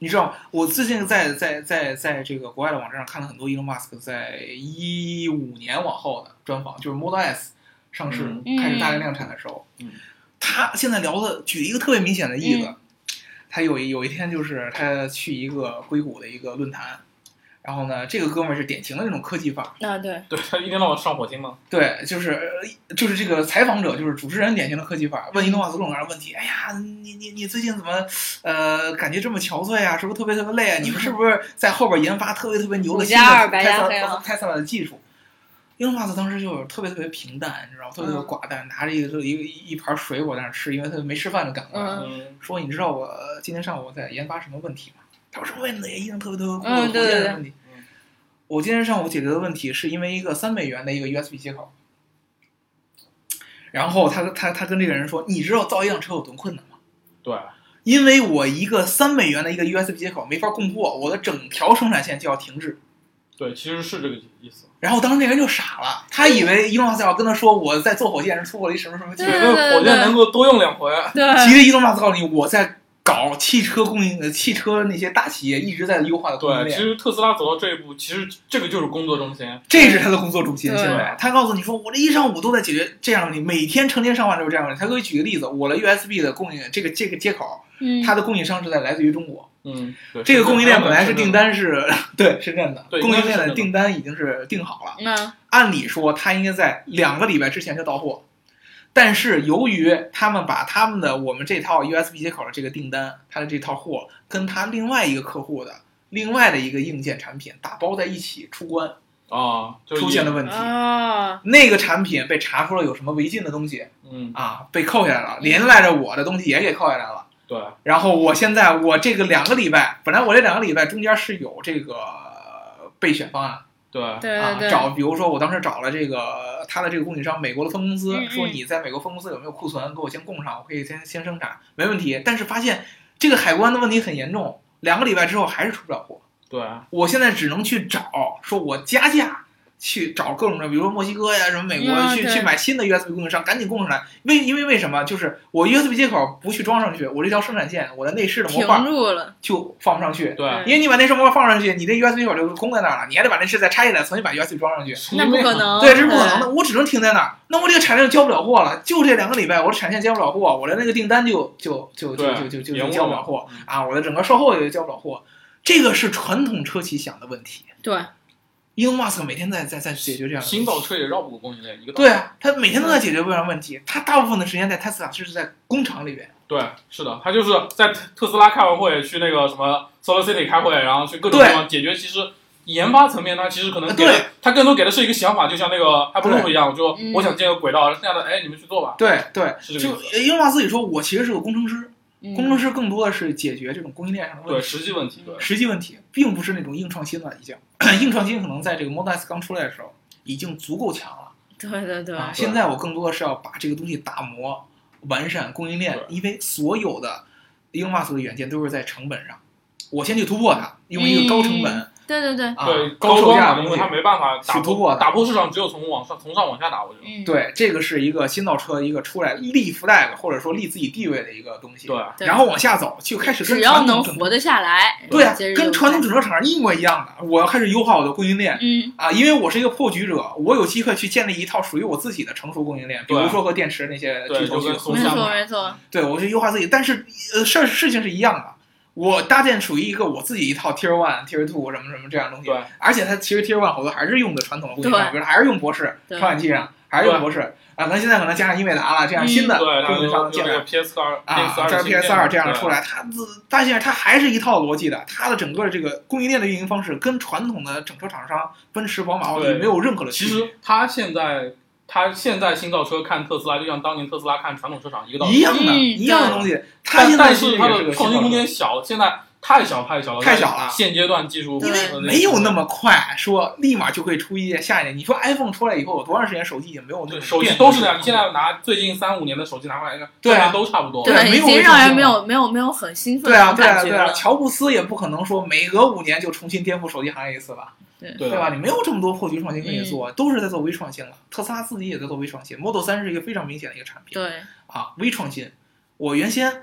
[0.00, 7.52] 你知道，我最近在在在在这个国外的网站上看了很多伊隆马斯克在一五年往后的专访，就是 Model S
[7.92, 8.56] 上市嗯。
[8.56, 9.92] 开始大量量产的时候，嗯。
[10.40, 12.76] 他现在聊的举一个特别明显的例子，嗯。
[13.48, 16.98] 他有一有一天就是他去一个硅谷的一个论坛。
[17.68, 26.32] 然后呢，这个哥们儿是典型的那种科技范儿，啊对，对他一天到晚上火星嘛，对，就是呃就是这个采访者，就是主持人典型的科技范儿，问伊隆马斯克各种各样的问题。
[26.32, 28.06] 哎呀，你你你最近怎么
[28.40, 29.98] 呃感觉这么憔悴啊？
[29.98, 30.78] 是不是特别特别累啊？
[30.82, 34.98] 你们是不是在后边研发特别特别牛的五新的加二白特斯加黑啊拉特斯拉的技术？
[35.76, 42.04] 伊隆马斯克当时就特别特别平淡，你知道吗，特别特别寡淡，拿着一个一个一一盘水果在那吃，因为他没吃饭就赶过来了。
[42.06, 45.02] 嗯嗯，说你知道我今天上午在研发什么问题吗？
[45.38, 47.84] 他说什么位子也一定特别特别酷，火嗯对对对箭的问题嗯。
[48.48, 51.72] 我今天上午解决的问题是因为一个三美元的一个 USB 接口，
[53.70, 56.78] 然后他他他跟这个人说，你知道造一辆车有多困难吗？
[57.22, 57.36] 对，
[57.84, 62.78] 因为我一个三美元的一个 USB 接口没法供货，我的整条生产线就要停滞。
[63.36, 64.66] 对，其实是这个意思。
[64.80, 70.90] 然后当时那人就傻了，他以为伊隆马斯克要跟他说我在做火箭是错过了一什么什么火箭能够多用两回。
[71.14, 72.77] 对，其实伊隆马斯克告诉你我在
[73.08, 79.46] 搞汽车供应，呃汽车那些大企业一直在优化的供应对，其，实特斯拉走到这一步，其实这个就是工作中心。
[79.66, 80.70] 这是他的工作中心。
[80.70, 84.80] 对现在他告诉你说我这一上午都在解决这样的问题，每天成千上万都是这样的问题。
[84.80, 89.48] 他可以举个例子，我的 USB 的供应这个这个接口，嗯，它的供应商是在来自于中国。
[89.64, 91.84] 嗯，对，这个供应链本来是订，单是
[92.16, 94.96] 对深圳的，供应链的订单已经是定好了。
[95.00, 98.22] 那按理说，他应该在两个礼拜之前就到货，
[99.00, 105.72] 但是由于他们把他们的我们这套 USB 接口的这个订单，他的这套货跟他另外一个客户的
[106.08, 108.90] 另外的一个硬件产品打包在一起出关，
[109.28, 110.50] 啊，就出现了问题。
[110.52, 117.24] 啊，那个产品被查出了有什么违禁的东西嗯，啊，被扣下来了，连带着我的东西也给扣下来了。
[117.46, 121.94] 对，然后我现在我这个两个礼拜，本来我这两个礼拜中间是有这个
[122.98, 132.20] 备选方案，对，啊，对对对，找比如说我当时找了这个他的这个供应商，美国的分公司，说你在美国分公司有没有库存，给我先供上，我可以先先生产，没问题。
[132.24, 132.84] 但是发现
[133.18, 136.20] 这个海关的问题很严重，两个礼拜之后还是出不了货。
[136.50, 139.44] 对，我现在只能去找，说我加价
[139.78, 144.02] 去找各种的，比如说墨西哥呀，什么美国去去买新的 USB 供应商，赶紧供上来。
[144.24, 145.04] 为因为为什么？
[145.04, 148.80] 就是我 USB 接口不去装上去，我这条生产线，我的内饰的模块
[149.40, 150.34] 就放不上去。
[150.36, 154.94] 对，因为你把内饰模块放上去，你的 USB 接口就空在那儿了，你还得把内饰再拆下来，重新把 USB 装上去。
[155.16, 156.50] 那不可能，对，这是不可能的。
[156.50, 158.82] 我只能停在那儿，那我这个产量就交不了货了。
[158.84, 163.86] 就这两个礼拜，我的产线交不了货，我的那个订单就就就就就就就交不了货啊！
[163.86, 165.22] 我的整个售后也交不了货。
[165.62, 167.64] 这个是传统车企想的问题。
[167.80, 167.96] 对。
[168.78, 173.80] 伊隆马斯克每天在在在解决这样的新造车也绕不过供应链，一个道理对啊，他每天都在解决这样问题。
[173.84, 176.30] 他大部分的时间在特斯拉就是在工厂里边。
[176.46, 181.92] 对，是的，他就是在特特斯拉开完会，去那个什么 Solar City 开会，然后去各种地方解决。
[181.92, 182.20] 其实
[182.66, 188.94] 研发层面，他其实可能给的，他更多给的是一个想法，就像那个 Hyperloop 一样，就嗯我想建个轨道，剩下的哎你们去做吧。
[188.96, 194.60] 对对，就是这个意思伊隆马斯克说，我其实是个工程师，嗯工程师更多的是解决这种供应链上的问题。
[194.60, 197.56] 对实际问题，对实际问题，并不是那种硬创新了，已经
[198.02, 202.32] 硬创新可能在这个 Model S 刚出来的时候已经足够强了对对对，啊。
[202.34, 204.66] 现在我更多的是要把这个东西打磨、
[205.02, 207.24] 完善供应链，因为所有的
[207.72, 209.38] 伊隆马斯克的远见都是在成本上，
[209.90, 217.06] 我先去突破它，用一个高成本、对对对，啊对高售价的东西为它没办法打去突破打破市场，只有从往上从上往下打，我觉得。
[217.06, 221.86] 嗯，对，这个是一个新造车一个出来立 flag 或者说立自己地位的一个东西。
[221.86, 227.24] 对，然后往下走，就开始跟只要传统整能活得下来，对啊跟传统整车厂商一模一样的。
[227.26, 228.90] 我要开始优化我的供应链，嗯。
[228.96, 235.28] 啊，因为我是一个破局者，我有机会去建立一套属于我自己的成熟供应链，比如说和电池那些对巨头去就跟松下没错。
[235.28, 238.44] 没错，对，我去优化自己，但是呃事儿事情是一样的，
[238.98, 245.12] 我搭建属于一个我自己一套 Tier One、Tier Two 什么什么这样的东西，对，而且它其实 Tier One 好多还是用的传统的供应链，对。
[245.12, 247.54] 比如还是用博士传感器上，还是用博士。
[247.76, 250.58] 啊，咱现在可能加上英伟达了这样新的嗯对，它供应商进来。
[250.62, 260.34] PS 二、啊这 PS 二这样的出来，它自发现它还是一套逻辑的，它的整个的这个供应链的运营方式跟传统的整车厂商奔驰、宝马、奥迪没有任何的区别。
[260.34, 261.52] 其实它现在，
[261.90, 265.32] 它现在新造车看特斯拉，就像当年特斯拉看传统车厂一个道理。
[265.32, 266.54] 一样的，嗯一样的东西。
[266.84, 274.96] 它但现在但是它其实也是个的创新空间小，现在太小太小了，太小了现阶段技术因为呃没有那么快，说立马就可以出一件下一件。
[274.96, 277.98] 你说 iPhone 出来以后有多长时间，手机已经没有那种对手机都是这样。
[277.98, 281.04] 你现在拿最近三五年的手机拿过来看，对啊都差不多。
[281.04, 288.50] 对对，没有微已经让人没有没有没有很兴奋对啊，的对啊，对啊，感觉了，乔布斯也不可能说每隔五年就重新颠覆手机行业一次吧，对对吧？
[288.50, 291.12] 你没有这么多破局创新可以做，都是在做微创新了。
[291.30, 294.14] 特斯拉自己也在做微创新，Model 三是一个非常明显的一个产品。
[294.14, 294.30] 对，
[294.66, 295.50] 啊，微创新。
[295.96, 296.62] 我原先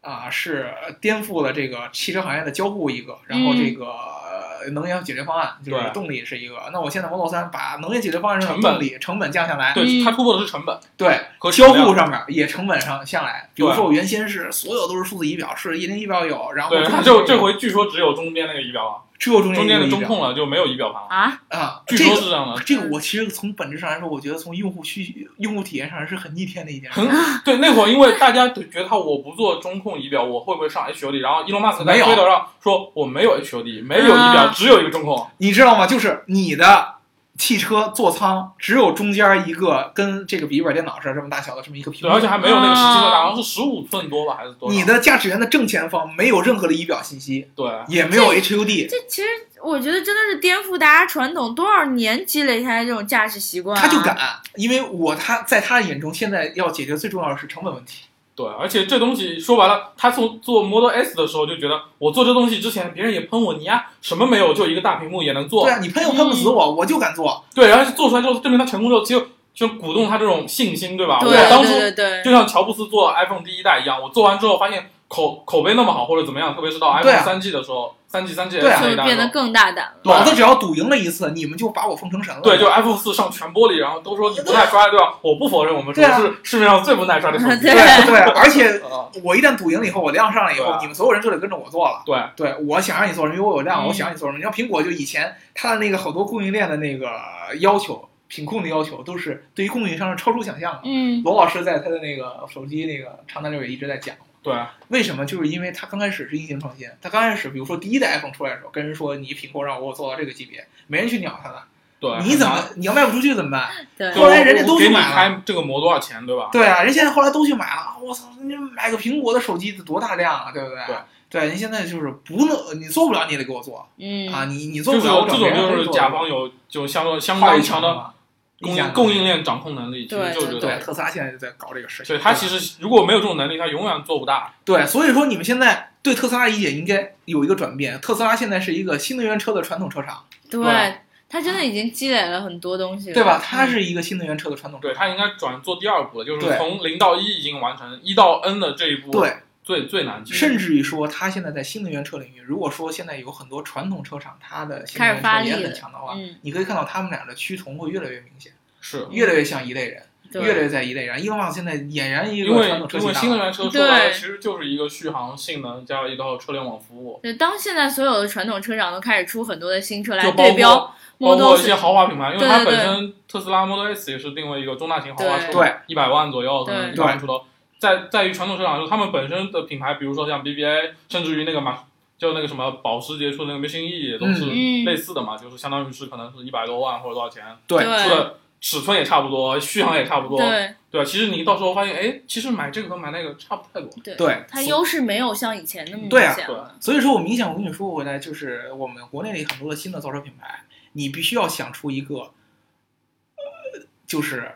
[0.00, 6.56] 啊是颠覆了这个汽车行业的交互一个，然后这个呃能源解决方案就是动力是一个。
[6.72, 10.04] 那我现在 Model 三把能源解决方案上成本的动力成本降下来，对，嗯。
[10.04, 10.78] 它突破的是成本。
[10.96, 13.48] 对和交互上面也成本上下来。
[13.54, 21.08] 比如说我原先是所有都是数字仪表，是液晶仪表有，然后就这回据说只有中间那个仪表了，只有中间中间的中控了就没有仪表盘了。
[21.10, 26.98] 啊，啊，据说是这样的，这个我其实从本质上来说，我觉得从用户需用户体验上是很逆天的一件事。
[26.98, 27.08] 很
[27.44, 31.18] 对，那会儿因为大家都觉得他我不做中控仪表，我会不会上 HUD？
[31.18, 35.26] 然后伊隆马斯克在没有推特上说我没有 HUD，没有仪表，啊只有一个中控。
[35.36, 35.86] 你知道吗？
[35.86, 36.94] 就是你的
[37.40, 44.70] 汽车座舱只有中间一个跟这个笔记本电脑似的这么大小的这么一个屏，幕，而且还没有那个十七寸大，啊好像是十五寸多吧，还是多？
[44.70, 49.28] 你的驾驶员的正前方没有任何的仪表信息，对，也没有 HUD，这其实
[49.62, 54.14] 我觉得真的是颠覆大家传统，多少年积累下来这种驾驶习惯、啊，他就敢，
[54.56, 58.04] 因为我他在他的眼中，现在要解决最重要的是成本问题。
[58.40, 65.72] 对，而且这东西说白了，他从做 Model S 的时候就觉得，我做这东西之前，别人也喷我，你呀什么没有，就一个大屏幕也能做对。
[65.72, 67.44] 啊，你喷又喷不死我，我就敢做。
[67.54, 71.18] 对，然后做出来之后，证明他成功之后，其实就鼓动他这种信心，对吧？
[71.20, 79.92] 对我当初对对对就像乔布斯做 iPhone 第一代一样，我做完之后发现口口碑那么好，或者怎么样，特别是到 iPhone 啊三 G 的时候，三 G 三 G 对啊就变得更大胆了。
[80.04, 82.40] 老子只要赌赢了一次，你们就把我奉成神了。
[82.40, 85.16] 对，就 iPhone 四上全玻璃，然后都说你不耐摔，对吧？
[85.20, 87.62] 我不否认，我们说对啊是市面上最不耐摔的手机。
[87.66, 92.02] 对对对，而且 啊我一旦赌赢了以后，我量上来以后，啊你们所有人就得跟着我做了。
[92.06, 94.38] 对对，我想让你做什么，因为我有量，嗯我想让你做什么。
[94.38, 97.10] 你像苹果，就以前它的那个好多供应链的那个
[97.58, 100.80] 要求、品控的要求，都是对于供应商是超出想象的。
[100.84, 104.14] 嗯，罗老师在他的那个手机那个长谈里也一直在讲。
[104.42, 104.54] 对，
[104.88, 105.26] 为什么？
[105.26, 111.62] 就是因为他刚开始是硬性创新，他刚开始，比如说第一代 iPhone 出来的时候，跟人说你苹果让我做到这个级别，没人去鸟他的，
[112.00, 113.70] 对，你怎么你要卖不出去怎么办？
[113.98, 114.12] 对。
[114.12, 115.14] 后来人家都去买了。
[115.14, 116.48] 开这个膜多少钱，对吧？
[116.52, 120.78] 对啊，人现在后来都去买了，我操，你买个苹果的手机得多大量啊，对不对？
[120.86, 120.96] 对。
[121.28, 124.32] 对，人现在就是不能，你做不了你也得给我做、嗯。
[124.32, 128.12] 啊，你你做不了，我这种就是甲方有就相当相话语当强的嘛，
[128.60, 129.24] 供应供应。
[129.24, 132.06] 链掌控能力，其实对就是对，特斯拉现在就在搞这个事情。
[132.06, 134.52] 所以他其实实如果没有这种能力，他永远做不大。
[134.64, 138.00] 对，所以说你们现在对特斯拉理解应该有一个转变。
[138.00, 140.94] 特斯拉现在是一个新能源车的传统车厂，对对，
[141.28, 143.40] 他真的已经积累了很多东西了，对吧？
[143.42, 144.88] 它嗯是一个新能源车的传统车。
[144.88, 149.36] 对他应该转做第二步了，就是从零到一已经完成，一到 N 的这一步，对，
[149.70, 150.34] 最最难记。
[150.34, 160.02] 甚至于说，它现在在新能源车领域，如果说现在有很多传统车厂，它的新能开始源车也发力了很强的话，嗯，你可以看到他们俩的趋同会越来越明显，是越来越像一类人。
[160.32, 161.20] 越来越在一类人。
[161.20, 163.20] 伊隆马斯现在俨然一个传统车因为企大佬。
[163.20, 177.42] 新能源车说白了对其实就是一个续航性能加一套车联网服务，对，当现在所有的传统车厂都开始出很多的新车来对标包括一些豪华品牌，因为它本身特斯拉 Model S 也是定位一个中大型豪华车，对，一百万左右，可能对一百万出头。
[177.80, 181.78] 在在于传统车厂，就是他们本身的品牌，比如说像 BBA，甚至于那个马，
[182.18, 191.04] 就那个什么保时捷出的那个 Mission E 也都是嗯类似的嘛，就是相当于是可能是一百多万或者多少钱，对对出的尺寸也差不多，续航也差不多，对对吧？
[191.04, 193.90] 其实你到时候发现，哎，其实买这个和买那个差不太多。
[194.04, 196.76] 对对它优势没有像以前那么明对啊显了。
[196.78, 204.52] 所以说我明显我跟你说回来，就是我们国内里很多的新的造车品牌，你必须要想出一个，呃，就是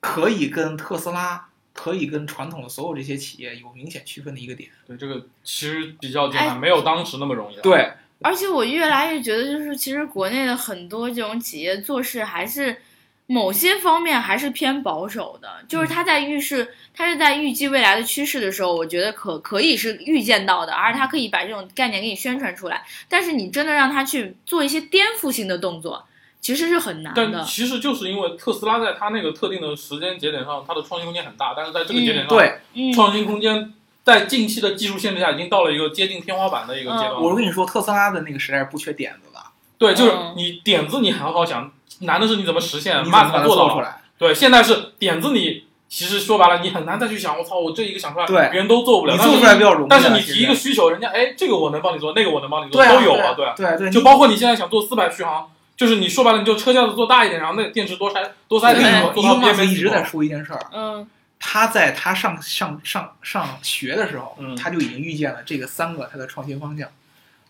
[0.00, 1.50] 可以跟特斯拉。
[1.74, 7.62] 可以跟传统的所有这些企业有明显区分的一个点，对，这个其实比较简哎单，没有当时那么容易了。
[7.62, 12.80] 对，而且我越来越觉得，就是其实国内的很多这种企业做事还是
[13.26, 22.84] 某些方面还是偏保守的，就是他在预示，他是在预计未来的趋势的时候，我觉得可可以是预见到的，而他可以把这种概念给你宣传出来。
[23.08, 26.06] 但是你真的让他去做一些颠覆性的动作，
[26.44, 27.42] 其实是很难但的。
[27.42, 33.72] 其实就是因为特斯拉在它那个特定的时间节点上，它的创新空间很大，但是在这个节点上，对，嗯，创新空间
[34.04, 37.14] 在近期的技术限制下，已经到了一个接近天花板的一个阶段。
[37.14, 39.40] 我跟你说，特斯拉的那个时代是不缺点子的，
[39.78, 44.02] 对，就是嗯你点子你很好想，难的是你怎么实现，你怎慢么做到出来？
[44.18, 45.64] 对，现在是点子你。
[45.86, 49.14] 其实说白了，你很难再去想，我操，我这一个想出来，对别人都做不了。
[49.16, 49.86] 但是你做出来比较容易啊。
[49.90, 53.46] 但是你提一个需求，人家哎，这个我能帮你做，那个我能帮你做，都有啊，对。
[53.56, 61.08] 对对，就包括你现在想做四百续航，就是你说白了，你就车架子做大一点，然后那电池多塞多塞进去，我跟你说，做到伊隆马斯一直在说一件事儿，嗯。
[61.46, 66.88] 他在他上上上上学的时候，嗯他就已经预见了这个三个他的创新方向：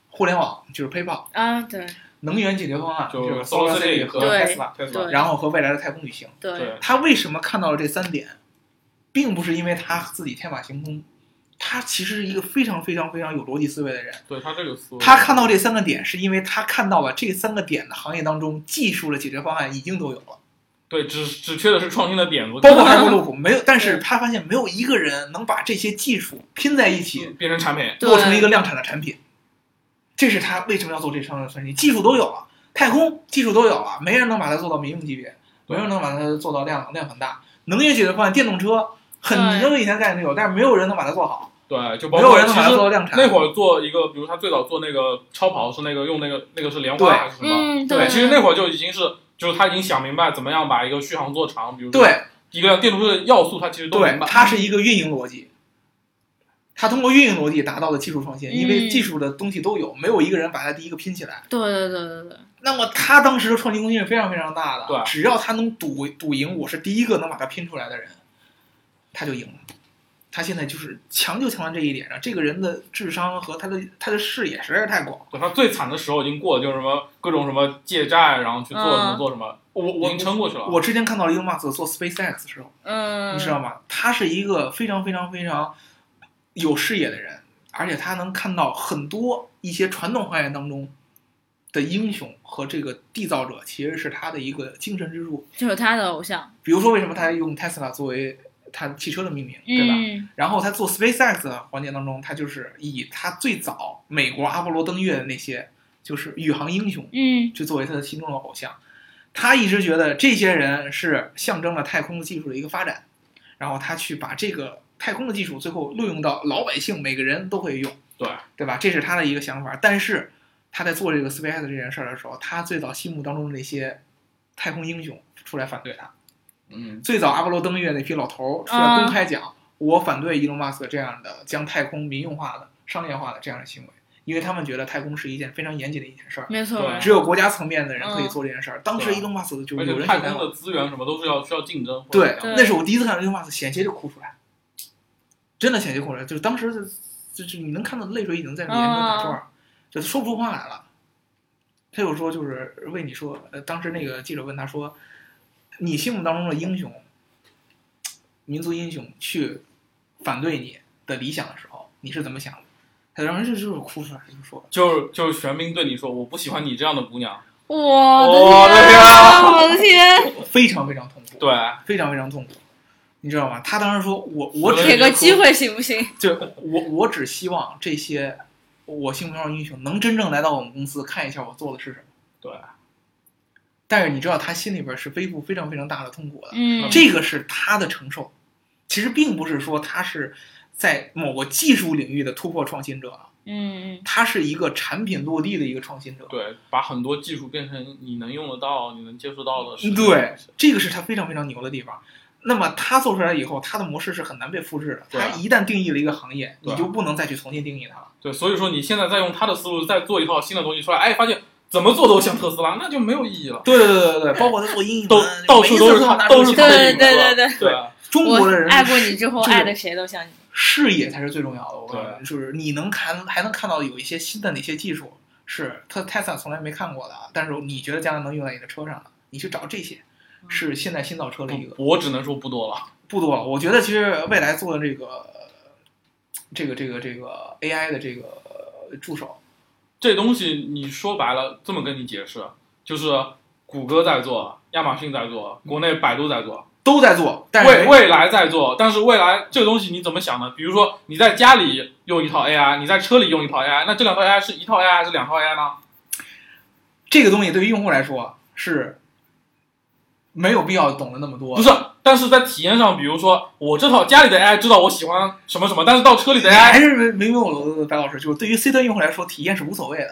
[0.09, 1.87] 互联网就是 PayPal，啊，对。
[2.21, 6.27] 能源解决方案就就是 Solar City 和对 Tesla，然后和未来的太空旅行。
[6.41, 6.79] 对对。
[6.81, 8.27] 他为什么看到了这三点，
[9.13, 11.03] 并不是因为他自己天马行空，
[11.67, 14.15] 他其实是一个非常非常非常有逻辑思维的人。
[14.29, 20.39] 对他这个思维，他看到这三个点，是因为他看到了这三个点的行业当中技术的解决方案已经都有了。
[20.89, 27.91] 对只只缺的是创新的点子，包括 Hyperloop 没有，但是他发现没有一个人能把这些技术拼在一起，变成产品。
[27.99, 29.17] 做成一个量产的产品。
[30.15, 35.35] 这是他为什么要做这商业分析，技术都有了，太空技术都有了，没人能把它做到民用级别，
[35.67, 37.41] 没人能把它做到量量很大。
[37.65, 43.19] 能源解决方案，电动车很对多以前概念都有，但是没有人能把它做好，对，就包没有人能把它括其实做量产。
[43.19, 47.49] 那会儿做一个，比如他最早做那个超跑是那个用那个那个是莲花还是什么？
[47.51, 49.01] 嗯对，其实那会儿就已经是，
[49.39, 52.21] 就是他已经想明白怎么样把一个续航做长，比如说对
[52.51, 54.27] 一个电动车的要素，他其实都明，白。
[54.27, 55.51] 它是一个运营逻辑。
[56.77, 61.45] 他通过运营逻辑达到了技术创新，因为嗯技术的东西都有，没有一个人把它第一个拼起来。
[61.49, 68.09] 对对对对对，那么他当时的创新空间是非常非常大的，对只要他能赌赌赢，我是第一个能把它拼出来的人，
[69.13, 69.75] 他就赢了。
[70.37, 75.17] 他现在就是强就强在这一点上，这个人的智商和他的他的视野实在是太广。
[75.31, 80.67] 对他最惨的时候已经过了，就是什么各种什么借债，然后去做什么嗯做什么，我我已经撑过去了。
[80.67, 83.75] 我之前看到了 Elon Musk 做 SpaceX 的时候，嗯，你知道吗？
[83.87, 85.73] 他是一个非常非常非常
[86.55, 87.39] 有视野的人，
[87.71, 90.89] 而且他能看到很多一些传统行业当中
[91.73, 95.47] 的英雄和这个缔造者，其实是他的一个精神支柱。
[95.57, 98.37] 就是他的偶像，比如说，为什么他用 Tesla 作为
[98.77, 99.95] 他汽车的命名，对吧？
[99.97, 105.71] 嗯然后他做 SpaceX 的环节当中，他就是以他最早美国阿波罗登月的那些
[106.03, 108.75] 就是宇航英雄，嗯就作为他的心中的偶像。
[109.33, 113.05] 他一直觉得这些人是象征了太空技术的一个发展，
[113.59, 118.77] 然后他去把这个太空的技术最后录用到老百姓每个人都会用，对对吧？
[118.77, 119.77] 这是他的一个想法。
[119.81, 120.33] 但是
[120.71, 124.01] 他在做这个 SpaceX 这件事儿的时候，他最早心目当中的那些
[124.57, 126.11] 太空英雄出来反对他。
[126.75, 133.89] 嗯，最早阿波罗登月那批老头儿出来公开讲，我反对伊隆马斯克这样的将太空民用化的、商业化的这样的行为，
[134.25, 138.81] 因为他们觉得太空是一件非常严谨的一件事儿，没错，只有国家层面的人可以做这件事儿。
[138.83, 142.05] 当时对伊隆马斯克就而有人太空的资源什么都是要需要竞争。
[142.11, 144.35] 对那是我第一次看到伊隆马斯克险些就哭出来，
[145.59, 146.73] 真的险些哭出来，就是当时
[147.33, 149.47] 就就是你能看到泪水已经在眼睛打转儿，
[149.91, 150.85] 就是说不出话来了。
[151.97, 154.97] 他有说就是为你说，呃，当时那个记者问他说，
[155.79, 156.93] 你心目当中的英雄，
[158.45, 159.63] 民族英雄去
[160.23, 162.61] 反对你的理想的时候，你是怎么想的？
[163.15, 167.41] 他当时就就是哭出来，就说就是就是玄彬对你说，我不喜欢你这样的姑娘。
[167.67, 171.51] 我我的的天啊，我的天，非常非常痛苦，对，
[171.87, 172.53] 非常非常痛苦，
[173.23, 173.61] 你知道吗？
[173.61, 176.07] 他当时说我我只给个机会行不行？
[176.19, 178.37] 就我我只希望这些
[178.85, 182.05] 我心目中的英雄能真正来到我们公司看一下我做的是什么。
[182.43, 182.53] 对，
[183.87, 188.33] 但是你知道他心里边是背负非常非常大的痛苦的，嗯，这个是他的承受，
[188.89, 190.35] 其实并不是说他是
[190.73, 196.27] 在某个技术领域的突破创新者，嗯嗯他是一个产品落地的一个创新者。
[196.31, 199.95] 对，把很多技术变成你能用得到、你能接触到的事。
[199.95, 202.01] 对，这个是他非常非常牛的地方。
[202.47, 205.19] 那么他做出来以后，他的模式是很难被复制的。
[205.19, 208.09] 他一旦定义了一个行业，你就不能再去重新定义它了。
[208.21, 213.61] 对，所以说你现在再用他的思路再做一套新的东西出来，哎，发现怎么做都像特斯拉，那就没有意义了。
[213.65, 216.99] 对对对对对，包括他做英语都到处都是他，都是他的对影子。
[216.99, 217.75] 对对对对对
[218.11, 220.31] 中国的人爱过你之后，爱的谁都像你。
[220.53, 221.77] 视野才是最重要的。
[221.77, 225.15] 我告诉你，就是你能看还能看到有一些新的哪些技术
[225.47, 229.99] 是特 Tesla 从来没看过的，但是你觉得将来能用在你的车上的，你去找这些，
[230.47, 232.77] 是现在新造车的一个我只能说不多了。
[233.09, 233.43] 不多了。
[233.43, 235.27] 我觉得其实未来做的这个
[236.55, 239.37] 这个这个这个 AI 的这个呃助手，
[240.05, 242.45] 这东西你说白了，这么跟你解释，
[242.85, 243.11] 就是
[243.65, 248.77] 谷歌在做，亚马逊在做，国内百度在做，都在做，但是未未来在做。
[248.79, 250.53] 但是未来这个东西你怎么想呢？
[250.55, 255.73] 比如说你在家里用一套 AI，你在车里用一套 AI，那这两套 AI 是一套 AI 还是两套 AI 呢？
[257.09, 259.01] 这个东西对于用户来说是
[260.35, 261.57] 没有必要懂得那么多。
[261.57, 261.71] 不是，
[262.03, 270.11] 但是在体验上，比如说我这套家里的 AI 知道我喜欢什么什么，但是到车里的 AI 还是没没有我白老师，就是对于 C 端用户来说，体验是无所谓的。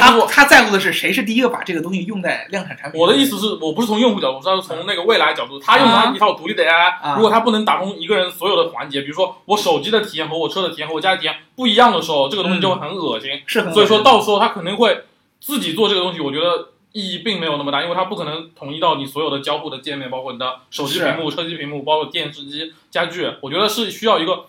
[0.00, 3.00] 他不他在乎的是谁是第一个把这个东西用在量产产品。
[3.00, 13.30] 我的意思是我不是从用户角度，我是从那个未来角度，他用他一套独立的 AI，、啊如果他不能打通一个人所有的环节，比如说我手机的体验和我车的体验和我家的体验不一样的时候，这个东西就会很恶心。
[13.46, 15.04] 是很所以说到时候他肯定会
[15.40, 24.46] 自己做这个东西，我觉得意义并没有那么大，因为它不可能统一到你所有的交互的界面，包括你的手机屏幕、车机屏幕，包括电视机、家具，我觉得是需要一个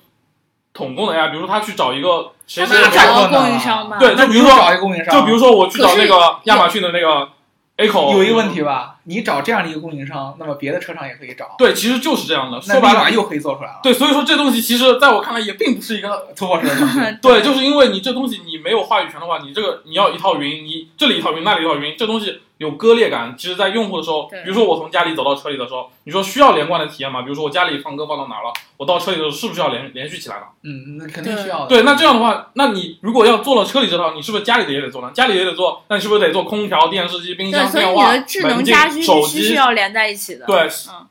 [0.73, 3.97] 统共的 AI，比如说他去找一个谁谁谁供应商吧。
[3.99, 7.27] 对就比如说找一个供应商，就比如说我去找那个亚马逊的那个
[7.75, 12.61] Echo，有一个问题吧，你找这样的一个供应商，那么别的车厂也可以找，对，其实就是这样的。
[12.67, 17.01] 那说白了，立马又可以做出来了，对，所以说这东西其实在我看来也并不是一个突破式的创新。
[17.21, 23.33] 对，就是因为你这东西你没有话语权的话，你这个你要一套云，你这里一套云，那里一套云，这东西有割裂感。
[23.37, 27.21] 其实，在用户的时候，比如说我从家里走到车里的时候，你说需要连贯的体验吗？
[27.21, 30.43] 比如说我家里放歌放到哪了，我到车里的时候是不是要连连续起来了？
[30.63, 31.67] 嗯，那肯定需要的。
[31.69, 35.11] 对，那这样的话，那你如果要做了车里这套，你是不是家里的也得做呢？
[35.13, 39.43] 家里也得做，那你是不是得做空调、电视机、冰对，箱、所以电话、你的智能门禁手机？
[39.43, 40.45] 是要连在一起的。
[40.45, 41.07] 对，嗯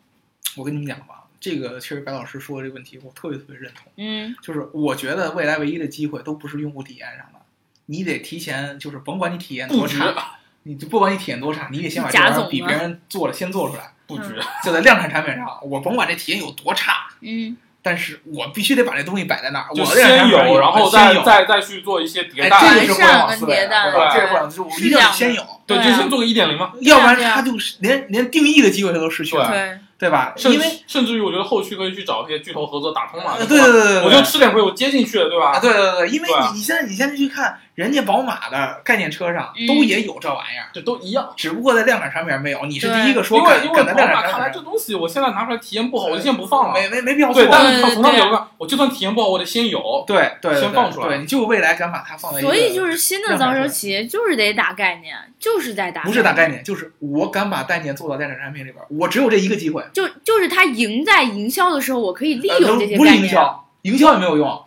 [0.56, 3.92] 我跟你们讲吧，这个其实白老师说的这个问题，我特别特别认同。
[3.96, 7.40] 嗯，就是我觉得未来唯一的机会都不是用户体验上的，
[7.86, 14.24] 你得提前，就是甭管你体验多差，你就不管你体验多差，你得先把这玩意儿比别人做了先做出来，布局。
[14.64, 17.54] 就在量产产品上，我甭管这体验有多差，嗯，
[17.86, 22.58] 但是我必须得把这东西摆在那儿，我先有，然后再有再再去做一些迭哎，代。
[22.60, 23.92] 这个是互联网思维对吧？
[23.92, 26.72] 对这是互联网思维，我一定要先有，对，就先做个一点零嘛。
[26.80, 30.34] 要不然对啊他就是连连定义的机会他都失去了，对，对吧？
[30.36, 33.34] 甚因为甚至于，我觉得后续可以去找一些巨头合作打通嘛。
[33.38, 35.58] 呃对对对对，我就吃点亏，我接进去了，对啊，吧？
[35.60, 41.32] 对对对，因为你你现在你现在去看，人家宝马的概念车上嗯都也有这玩意儿，这都一样。
[41.36, 42.64] 只不过在量产产品上没有。
[42.66, 46.74] 你是第一个说因为因为宝马看来这东西，我现在拿出来体验不好，我就先不放了。
[46.74, 47.50] 没没没必要做对，。
[47.50, 50.04] 但是他对对从他角度看，我就算体验不好，我得先有。
[50.06, 59.84] 对对对，先放出来对，你就未来敢把它放在一个，所以就是新的造车企业就是得打概念，就是在打，不是打概，念，就是我敢把概念做到电子产品里边，我只有这一个机会。
[59.92, 63.24] 就就是他赢在营销的时候，我可以利呃用这些不是概念。
[63.24, 64.64] 营销，营销也没有用，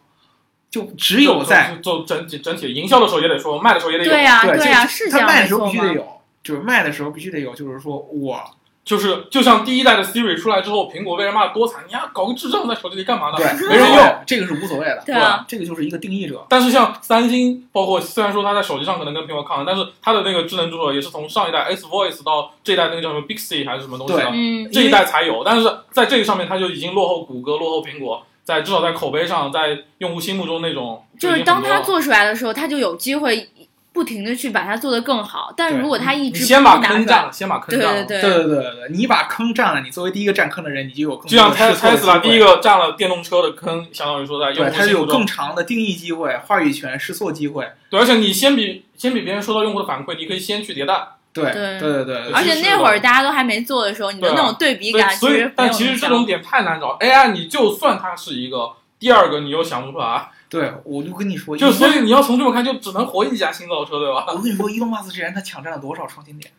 [0.69, 4.09] 就只有在做整体整体营销的时候也得说，卖的时候也得有。
[4.11, 5.65] 对呀、对对呀、啊是这样他卖的时候？
[5.65, 6.07] 必须得有，
[6.43, 8.39] 就是卖的时候必须得有，就是说我
[8.89, 13.37] 就是就像第一代的 Siri 出来之后，苹果被人骂的多惨，你呀搞个智障在手机里干嘛呢？
[13.37, 16.43] 对没人用。，这个是无所谓的，对啊，这个就是一个定义者。
[16.49, 25.43] 但是像三星，包括虽然说它在手机上可能跟苹果抗衡，但是它的那个智能助手也是从上一代 S Voice 到这一代那个叫什么 Bixby 还是什么东西的，嗯，这一代才有。
[25.45, 33.47] 但是在这个上面，它就已经落后谷歌，落后苹果，在至少在口碑上，在用户心目中那种就是当它经很多了做出来的时候，它就有机会
[33.91, 35.53] 不停的去把它做得更好。
[35.57, 38.03] 但对如果他一直你先把坑占了，先把坑占了。
[38.05, 45.27] 对对对对对对，你把坑占了，你作为第一个占坑的人，你就有更就像多的试错的 Tesla 机会第一个占了电动车的坑，相当于说在用对，户心目中它是有更。
[45.29, 47.71] 长的定义机会、话语权、试错机会。
[47.89, 50.95] 对，而且你先比先比别人收到用户的反馈，你可以先去迭代。
[51.31, 56.97] 对对对对对，而且那会儿大家都还没做的时候，你的那种对比感所以，但其实这种点太难找。
[56.99, 64.25] AI 你就算它是一个，第二个你又想不出来，对，我就跟你说，就所以你要从这么看，就只能活一家新造车，对吧？
[64.29, 66.51] 我跟你说，伊隆马斯之前他抢占了多少创新点？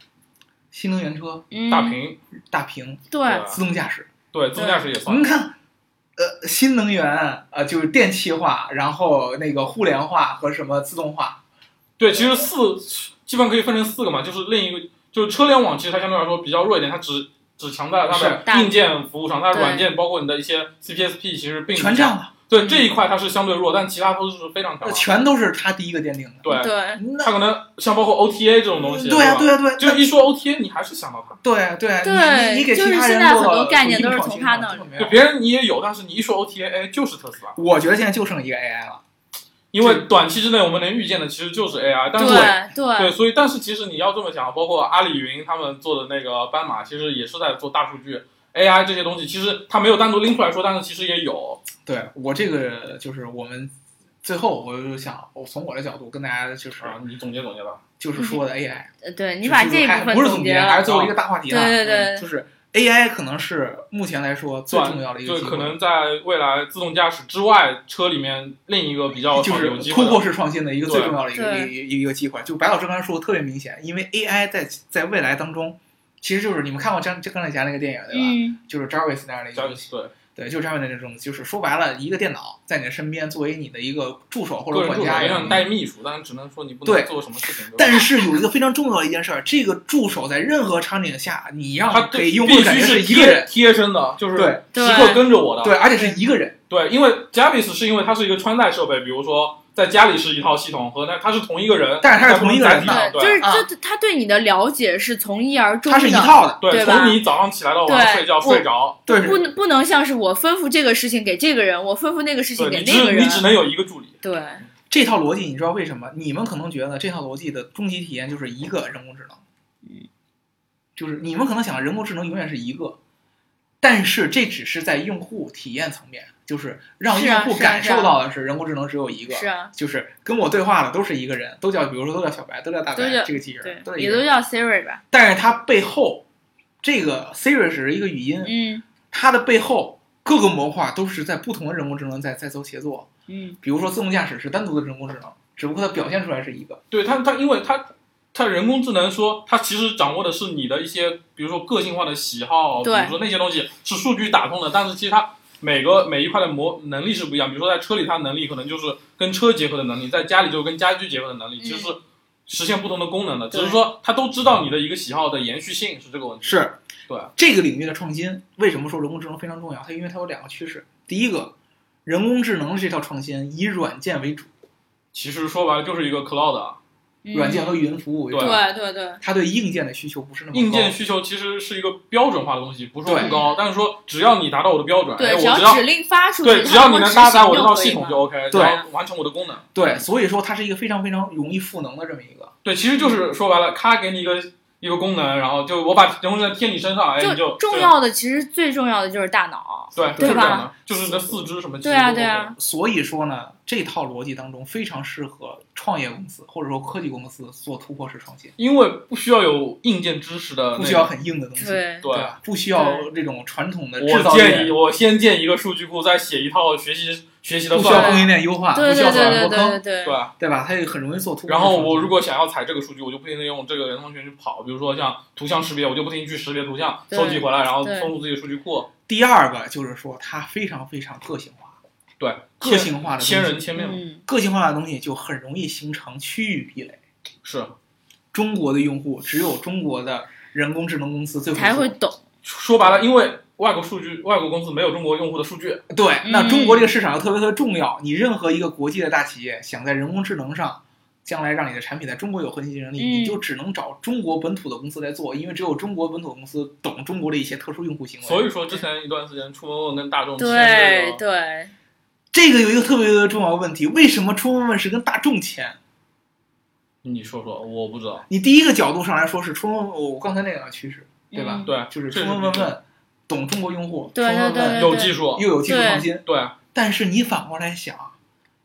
[0.71, 2.17] 新能源车、嗯大屏，
[2.49, 4.07] 大屏、对对自动驾驶。
[4.31, 5.25] 对，自动驾驶也算您。
[5.25, 5.57] 看，
[6.17, 11.43] 呃，新能源，呃，就是电气化，然后那个互联化和什么自动化。
[11.99, 12.77] 对，其实四
[13.27, 14.79] 基本可以分成四个嘛，就是另一个
[15.11, 17.29] 就是车联网，其实它相对来说比较弱一点，它只
[17.59, 24.93] 只强在它的硬件服务上，它的软件包括你的一些 CPSP 其实并不全占了，对这一块它是相对弱，但其他都是非常强的。
[24.93, 26.33] 全都是他第一个奠定的。
[26.43, 31.37] 对，对他可能像包括 OTA 这种东西，对呀、吧对呀、对、就一说 OTA，你还是想到它。
[31.43, 37.53] 对、对、对你你给其就是他人现在很多概念都是从他那就别人你也有，但是你一说 OTA，哎，就是特斯拉。
[37.57, 39.01] 我觉得现在就剩一个 AI 了。
[39.71, 42.43] 因为短期之内我们能预见的其实就是 AI，但是对
[42.75, 48.21] 对对，所以但是其实你要这么想，包括阿里云他们做的那个斑马，其实也是在做大数据
[48.55, 51.61] AI 这些东西，其实它没有单独拎出来说，但是其实也有。
[51.85, 53.71] 对我这个就是我们
[54.23, 57.71] 最后我就想，我从我的角度跟大家就是、啊，你总结总结吧。
[57.99, 61.61] 就是说的 AI，呃对你就是把这一还部分不是总结，还是最后一个大话题了。
[61.61, 65.89] 对对对嗯就是 AI 可能是目前来说最重要的一个就机会，可能在
[66.25, 70.09] 未来自动驾驶之外，车里面另一个比较就是有机会的。
[70.09, 72.41] 突破式创新的一个最重要的一个对一个一个机会。
[72.43, 75.79] 就白老师刚才说的特别明显，因为 AI 在在未来当中，
[76.21, 78.21] 其实就是你们看过张张钢铁侠那个电影对吧？
[78.21, 80.03] 嗯，就是 Jarvis 那样的一个东西，对，
[80.35, 85.49] 对，就是 Jarvis 那种，就是说白了，一个电脑在你的身边作为你的一个助手或者管家一样的。
[85.49, 87.73] 带秘书，但是只能说你不能做什么事情。
[87.77, 95.63] 但是有一个非常重要的一件事儿，这个助手在任何场景下，你它让给用户感觉是一个人，贴贴身的，就是对对时刻跟着我的。
[95.63, 103.55] 对，而且是一个人，对，因为 Jarvis 是因为它是一个穿戴设备，比如说在家里是一套系统，和那他是同一个人，但是他是同一个人就是啊。
[103.69, 114.09] 这他对你的了解是从一而终的，它是一套的，对，对从你早上起来到晚上睡觉睡着，对，不能不能像是我吩咐这个事情给这个人，我吩咐那个事情给那个人你只你，只能有一个助理。
[114.21, 114.43] 对。
[114.91, 116.11] 这套逻辑，你知道为什么？
[116.17, 119.39] 你们可能觉得这套逻辑的终极体验就是一个人工智能，
[119.89, 120.09] 嗯，
[120.97, 122.99] 就是你们可能想人工智能永远是一个，
[123.79, 136.27] 但是这只是在用户体验层面，就是让用户感受到的是人工智能只有一个，是啊，就是跟我对话的都是一个人，都叫比如说都叫小白，都叫大白，这个机器人对也都叫 Siri 吧，但是它背后
[136.83, 138.83] 这个 Siri 只是一个语音，嗯。
[139.13, 143.57] 它的背后各个模块都是在不同的人工智能在在做协作，嗯。
[143.61, 146.83] 比如说自动驾驶是单独的人工智能，只不过它表现出来是一个。
[146.91, 147.87] 对它它因为它
[148.35, 155.31] 它人工智能说它其实掌握的是你的一些，比如说个性化的喜好，比如说那些东西是数据打通的，但是其实它。
[155.61, 161.97] 每个每一块的模能力是不一样，比如说在车里，它的能力可能就是跟车结合的能力，在家里就是跟家居结合的能力，其实是
[162.47, 163.49] 实现不同的功能的。
[163.49, 166.45] 只是说它都知道你的一个喜好的延续性是这个问题。
[166.45, 169.83] 是，对这个领域的创新，为什么说人工智能非常重要？
[169.87, 170.87] 它因为它有两个趋势。
[171.07, 171.55] 第一个，
[172.05, 174.47] 人工智能这套创新以软件为主，
[175.13, 176.75] 其实说白了就是一个 cloud，嗯
[177.23, 180.61] 软件和云服务为主，对对对，它对硬件的需求不是那么高。
[180.61, 189.57] 硬件需求其实是一个标准化的东西，不是说不高，但是说只要你达到我的标准，哎，对，我只只要指令发出去，对，只要你能搭载我这套系统就就 OK，只对要完成我的功能。
[189.75, 192.49] 对，所以说它是一个非常非常容易赋能的这么一个。
[192.63, 194.43] 对，其实就是说白了，它给你一个
[194.81, 211.11] 一个功能，然后就我把人工智能贴你身上，哎，你就重要的其实最重要的就是大脑，对，对吧的，就是你的四肢什么，对啊对啊，所以说呢，这套逻辑当中非常适合创业公司或者说科技公司做突破式创新，因为不需要有硬件知识的，不需要。
[211.11, 212.01] 很硬的东西，对？
[212.45, 220.35] 不需要这种传统的制我造我，建议我先建一个数据库，再写一套学习学习的不需要供应链优化，对不需要对对对转多坑，对对对吧？
[220.39, 220.65] 对吧？
[220.67, 221.61] 它也很容易做突破然。
[221.61, 228.87] 后我如果想要采这个数据，我就不停的用这个人工智能去跑，比如说像图像识别，我就不停去识别图像，收集回来，然后对丰富自己的数据库。
[229.09, 231.69] 第二个就是说它非常非常个性化，
[232.19, 236.99] 对，个性化的千人千面个性化的东西就很容易形成区域壁垒。
[237.43, 237.65] 是
[238.33, 242.09] 中国的用户只有中国的人工智能公司最做才会懂，
[242.43, 248.01] 说白了，因为外国数据，外国公司没有中国用户的数据，对，那嗯中国这个市场又特别特别重要。
[248.03, 250.81] 你任何一个国际的大企业想在人工智能上，
[251.23, 258.27] 将来让你的产品在中国有核心竞争力，嗯你就只能找中国本土的公司来做，因为只有中国本土的公司懂中国的一些特殊用户行为。
[258.27, 261.69] 所以说之前一段时间，出门问跟大众签对这个，对，
[262.33, 265.71] 这个有一个特别特别重要的问题：为什么出问问是跟大众签？
[267.03, 268.25] 你说说，我不知道。
[268.29, 271.57] 你第一个角度上来说是出问问，我刚才那两个趋势，对吧？
[271.57, 272.83] 嗯对，就是这出问问问，
[273.31, 276.19] 懂中国用户，对出问问对对有技术，又有技术创新。
[276.27, 277.97] 对，但是你反过来想，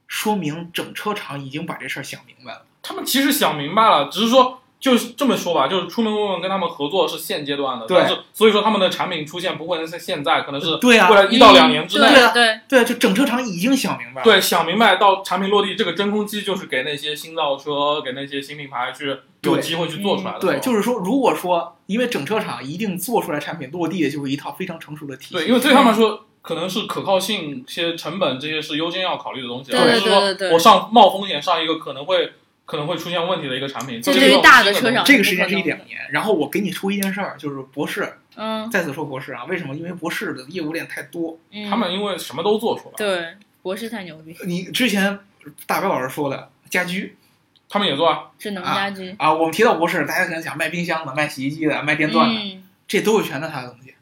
[0.07, 2.66] 说明整车厂已经把这事儿想明白了。
[2.82, 12.09] 他们其实想明白了，只是说就是这么说吧，就是出门问问跟他们合作是现阶段的，对但是所以说他们的产品出现不会是现在，可能是对啊未来一到两年之内。
[12.09, 14.23] 对啊对对，就整车厂已经想明白了。
[14.23, 20.39] 对，想明白到产品落地，这个真空机就是给那些新造车、给那些新品牌去有机会去做出来的。
[20.39, 25.34] 对，就是说，如果说因为整车厂一定做出来产品落地的就是一套非常成熟的体系。
[25.34, 32.34] 对，因为对他们来说，可能是可靠性、些成本这些是优先要考虑的东西，对而不是对对对对说我上冒风险上一个可能会
[32.66, 34.01] 可能会出现问题的一个产品。
[34.01, 39.76] 这是大的车厂这个时间是一两年，然后我给你出一件事儿，就是博士，嗯再次说博士啊，为什么？
[39.76, 41.38] 因为博士的业务链太多。
[41.51, 45.20] 嗯，他们因为什么都做出来，对博士太牛逼，你之前
[45.66, 47.16] 大白老师说的家居
[47.70, 48.32] 他们也做啊。
[48.38, 53.94] 智能家居，啊，我们提到博士，大家可能想卖冰箱的、卖洗衣机的、卖电钻的，嗯这都是全是他的东西。